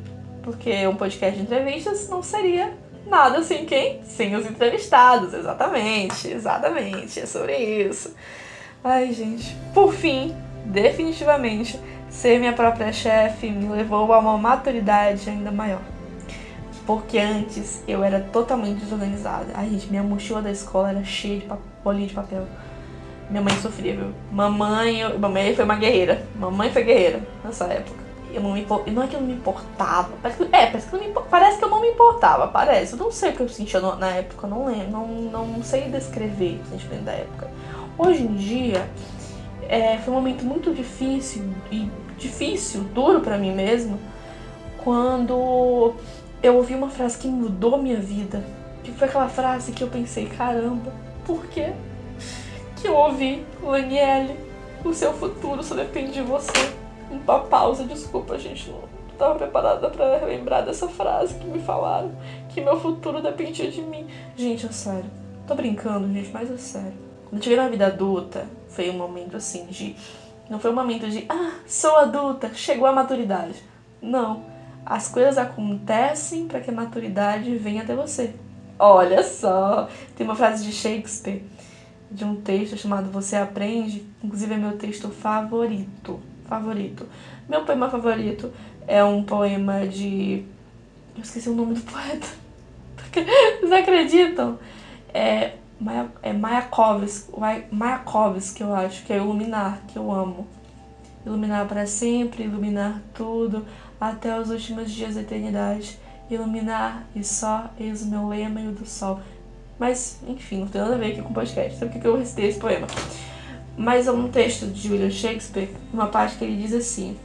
Porque 0.44 0.88
um 0.88 0.96
podcast 0.96 1.38
de 1.38 1.44
entrevistas 1.44 2.08
não 2.08 2.22
seria 2.22 2.74
nada 3.06 3.44
sem 3.44 3.66
quem? 3.66 4.04
Sem 4.04 4.36
os 4.36 4.46
entrevistados, 4.46 5.34
exatamente, 5.34 6.28
exatamente, 6.28 7.20
é 7.20 7.26
sobre 7.26 7.58
isso. 7.58 8.14
Ai, 8.84 9.12
gente, 9.12 9.56
por 9.74 9.94
fim, 9.94 10.36
definitivamente, 10.66 11.80
ser 12.10 12.40
minha 12.40 12.54
própria 12.54 12.94
chefe 12.94 13.50
me 13.50 13.68
levou 13.68 14.14
a 14.14 14.20
uma 14.20 14.38
maturidade 14.38 15.30
ainda 15.30 15.52
maior. 15.52 15.97
Porque 16.88 17.20
antes 17.20 17.84
eu 17.86 18.02
era 18.02 18.22
totalmente 18.22 18.80
desorganizada. 18.80 19.48
Ai, 19.54 19.70
gente, 19.70 19.90
minha 19.90 20.02
mochila 20.02 20.42
da 20.42 20.50
escola 20.50 20.90
era 20.92 21.04
cheia 21.04 21.42
de 21.42 21.48
bolinha 21.84 22.08
de 22.08 22.14
papel. 22.14 22.48
Minha 23.30 23.42
mãe 23.42 23.54
sofria, 23.58 23.94
viu? 23.94 24.14
Mamãe, 24.32 25.02
eu, 25.02 25.20
mamãe 25.20 25.54
foi 25.54 25.66
uma 25.66 25.76
guerreira. 25.76 26.26
Mamãe 26.34 26.72
foi 26.72 26.86
guerreira 26.86 27.22
nessa 27.44 27.66
época. 27.66 28.08
Eu 28.34 28.42
não 28.42 28.54
me 28.54 28.66
não 28.94 29.04
é 29.04 29.08
que 29.08 29.16
eu 29.18 29.20
não 29.20 29.28
me 29.28 29.34
importava. 29.34 30.12
Parece 30.22 30.38
que, 30.38 30.56
é, 30.56 30.68
parece 30.68 30.88
que, 30.88 30.96
eu 30.96 31.00
me, 31.00 31.14
parece 31.30 31.58
que 31.58 31.66
eu 31.66 31.70
não 31.70 31.82
me 31.82 31.90
importava, 31.90 32.48
parece. 32.48 32.94
Eu 32.94 33.00
não 33.00 33.12
sei 33.12 33.32
o 33.32 33.34
que 33.34 33.42
eu 33.42 33.50
sentia 33.50 33.82
na 33.82 34.08
época, 34.08 34.48
não 34.48 34.66
lembro. 34.66 34.90
Não, 34.90 35.08
não 35.46 35.64
sei 35.64 35.90
descrever 35.90 36.62
o 36.64 36.70
sentimento 36.70 37.04
da 37.04 37.12
época. 37.12 37.52
Hoje 37.98 38.24
em 38.24 38.36
dia, 38.36 38.90
é, 39.68 39.98
foi 39.98 40.14
um 40.14 40.18
momento 40.18 40.46
muito 40.46 40.74
difícil 40.74 41.44
e 41.70 41.92
difícil, 42.18 42.84
duro 42.94 43.20
para 43.20 43.38
mim 43.38 43.54
mesmo, 43.54 44.00
quando 44.78 45.94
eu 46.42 46.56
ouvi 46.56 46.76
uma 46.76 46.90
frase 46.90 47.18
que 47.18 47.28
mudou 47.28 47.78
minha 47.78 48.00
vida. 48.00 48.44
Que 48.84 48.92
foi 48.92 49.08
aquela 49.08 49.28
frase 49.28 49.72
que 49.72 49.84
eu 49.84 49.88
pensei, 49.88 50.28
caramba, 50.28 50.94
por 51.26 51.46
quê? 51.48 51.74
Que 52.78 52.88
eu 52.88 52.96
ouvi, 52.96 53.46
Laniele, 53.62 54.40
o 54.84 54.94
seu 54.94 55.14
futuro 55.14 55.62
só 55.64 55.76
depende 55.76 56.14
de 56.14 56.22
você. 56.22 56.52
Uma 57.12 57.40
pausa, 57.40 57.84
desculpa, 57.84 58.38
gente, 58.38 58.70
não 58.70 58.98
estava 59.18 59.36
preparada 59.36 59.90
para 59.90 60.26
lembrar 60.26 60.62
dessa 60.62 60.88
frase 60.88 61.34
que 61.36 61.48
me 61.48 61.60
falaram, 61.60 62.12
que 62.50 62.62
meu 62.62 62.80
futuro 62.80 63.22
dependia 63.22 63.70
de 63.70 63.82
mim. 63.82 64.08
Gente, 64.36 64.66
é 64.66 64.72
sério. 64.72 65.10
Tô 65.48 65.56
brincando, 65.56 66.12
gente, 66.14 66.30
mas 66.32 66.52
é 66.52 66.58
sério. 66.58 66.94
Quando 67.26 67.38
eu 67.38 67.44
cheguei 67.44 67.58
na 67.58 67.68
vida 67.68 67.88
adulta, 67.88 68.46
foi 68.70 68.90
um 68.90 68.94
momento 68.94 69.36
assim 69.36 69.66
de. 69.66 69.96
Não 70.50 70.60
foi 70.60 70.72
um 70.72 70.76
momento 70.76 71.10
de, 71.10 71.26
ah, 71.28 71.60
sou 71.66 71.98
adulta, 71.98 72.54
chegou 72.54 72.88
a 72.88 72.94
maturidade. 72.94 73.62
Não. 74.02 74.44
As 74.90 75.10
coisas 75.10 75.38
acontecem 75.38 76.48
para 76.48 76.62
que 76.62 76.70
a 76.70 76.74
maturidade 76.74 77.54
venha 77.58 77.82
até 77.84 77.94
você. 77.94 78.34
Olha 78.80 79.22
só, 79.22 79.90
tem 80.16 80.26
uma 80.26 80.34
frase 80.34 80.64
de 80.64 80.72
Shakespeare, 80.72 81.44
de 82.10 82.24
um 82.24 82.38
texto 82.38 82.78
chamado 82.78 83.12
Você 83.12 83.36
Aprende, 83.36 84.06
inclusive 84.24 84.54
é 84.54 84.58
meu 84.58 84.78
texto 84.78 85.10
favorito. 85.10 86.22
Favorito. 86.46 87.06
Meu 87.50 87.66
poema 87.66 87.90
favorito 87.90 88.54
é 88.88 89.04
um 89.04 89.24
poema 89.24 89.86
de. 89.86 90.46
Eu 91.18 91.22
esqueci 91.22 91.50
o 91.50 91.54
nome 91.54 91.74
do 91.74 91.82
poeta. 91.82 92.28
Vocês 93.60 93.72
acreditam? 93.74 94.58
É 95.14 95.56
Maia, 95.82 96.10
é 96.24 96.32
Mayakovsky, 96.32 97.34
Mayakovsky, 97.72 98.64
eu 98.64 98.74
acho, 98.74 99.04
que 99.04 99.12
é 99.12 99.18
Iluminar, 99.18 99.82
que 99.90 100.00
eu 100.00 100.10
amo. 100.10 100.48
Iluminar 101.26 101.68
para 101.68 101.86
sempre, 101.86 102.46
iluminar 102.46 103.02
tudo, 103.14 103.66
até 104.00 104.40
os 104.40 104.50
últimos 104.50 104.92
dias 104.92 105.16
da 105.16 105.22
eternidade. 105.22 105.98
Iluminar 106.30 107.06
e 107.16 107.24
só, 107.24 107.70
eis 107.80 108.02
o 108.02 108.08
meu 108.08 108.28
lema 108.28 108.60
e 108.60 108.68
o 108.68 108.72
do 108.72 108.86
sol. 108.86 109.20
Mas, 109.80 110.20
enfim, 110.28 110.60
não 110.60 110.68
tem 110.68 110.82
nada 110.82 110.96
a 110.96 110.98
ver 110.98 111.12
aqui 111.12 111.22
com 111.22 111.30
o 111.30 111.34
podcast. 111.34 111.78
Sabe 111.78 111.92
por 111.92 112.02
que 112.02 112.08
eu 112.08 112.18
recitei 112.18 112.50
esse 112.50 112.60
poema? 112.60 112.88
Mas 113.78 114.08
é 114.08 114.12
um 114.12 114.28
texto 114.28 114.66
de 114.66 114.92
William 114.92 115.12
Shakespeare, 115.12 115.70
uma 115.94 116.08
parte 116.08 116.38
que 116.38 116.44
ele 116.44 116.62
diz 116.62 116.74
assim: 116.74 117.16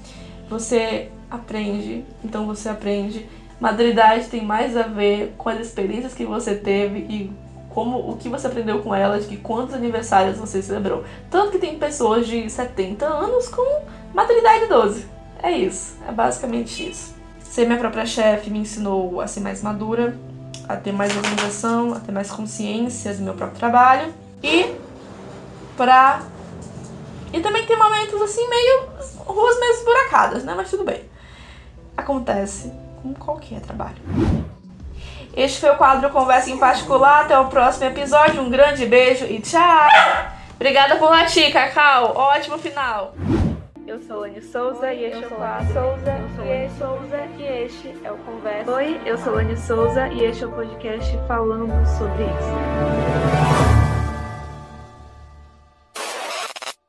Você 0.49 1.11
aprende, 1.31 2.05
então 2.23 2.47
você 2.47 2.69
aprende. 2.69 3.27
Maturidade 3.59 4.29
tem 4.29 4.45
mais 4.45 4.77
a 4.77 4.83
ver 4.83 5.35
com 5.39 5.49
as 5.49 5.61
experiências 5.61 6.15
que 6.15 6.25
você 6.25 6.55
teve 6.55 6.99
e 6.99 7.33
como 7.71 8.11
o 8.11 8.17
que 8.17 8.29
você 8.29 8.47
aprendeu 8.47 8.83
com 8.83 8.95
elas, 8.95 9.29
de 9.29 9.37
quantos 9.37 9.75
aniversários 9.75 10.37
você 10.37 10.61
celebrou. 10.61 11.05
Tanto 11.31 11.53
que 11.53 11.59
tem 11.59 11.79
pessoas 11.79 12.27
de 12.27 12.51
70 12.51 13.07
anos 13.07 13.49
com 13.49 13.83
maturidade 14.13 14.67
12. 14.67 15.07
É 15.43 15.51
isso, 15.51 15.97
é 16.09 16.13
basicamente 16.13 16.89
isso. 16.89 17.15
Ser 17.41 17.67
minha 17.67 17.79
própria 17.79 18.07
chefe 18.07 18.49
me 18.49 18.61
ensinou 18.61 19.21
a 19.21 19.27
ser 19.27 19.41
mais 19.41 19.63
madura, 19.63 20.17
a 20.69 20.77
ter 20.77 20.93
mais 20.93 21.15
organização, 21.17 21.93
a 21.93 22.01
ter 22.01 22.13
mais 22.13 22.31
consciência 22.31 23.13
do 23.15 23.23
meu 23.23 23.35
próprio 23.35 23.59
trabalho 23.59 24.15
e 24.43 24.75
pra. 25.77 26.23
E 27.33 27.41
também 27.41 27.67
tem 27.67 27.77
momentos 27.77 28.21
assim 28.23 28.49
meio. 28.49 28.89
ruas 29.27 29.59
meio 29.59 29.73
esburacadas, 29.73 30.45
né? 30.45 30.55
Mas 30.57 30.71
tudo 30.71 30.85
bem. 30.85 31.03
Acontece 31.97 32.73
com 33.03 33.13
qualquer 33.13 33.61
trabalho. 33.61 33.97
Este 35.35 35.61
foi 35.61 35.71
o 35.71 35.77
quadro 35.77 36.11
Conversa 36.11 36.51
em 36.51 36.59
Particular. 36.59 37.23
Até 37.23 37.39
o 37.39 37.47
próximo 37.47 37.87
episódio. 37.87 38.41
Um 38.41 38.51
grande 38.51 38.87
beijo 38.87 39.25
e 39.25 39.41
tchau! 39.41 39.89
Obrigada 40.55 40.97
por 40.97 41.11
latir, 41.11 41.53
Cacau. 41.53 42.15
Ótimo 42.15 42.59
final. 42.59 43.15
Eu 43.87 44.01
sou 44.01 44.21
Lani 44.21 44.41
Souza 44.41 44.87
Oi, 44.87 44.97
e 44.97 45.05
este 45.07 45.25
é 45.25 45.27
o 45.27 45.31
quadro. 45.31 45.73
Souza, 45.73 46.13
eu 46.13 46.29
sou 46.31 46.45
Lani 46.47 46.71
Souza 46.79 47.27
e 47.39 47.65
este 47.65 47.95
é 48.05 48.13
o 48.13 48.17
Conversa. 48.19 48.73
Oi, 48.73 49.01
eu 49.05 49.19
sou 49.19 49.35
Lani 49.35 49.57
Souza 49.57 50.09
e 50.09 50.25
este 50.25 50.45
é 50.45 50.47
o 50.47 50.53
podcast 50.53 51.19
falando 51.27 51.87
sobre 51.99 52.25
isso. 52.25 53.52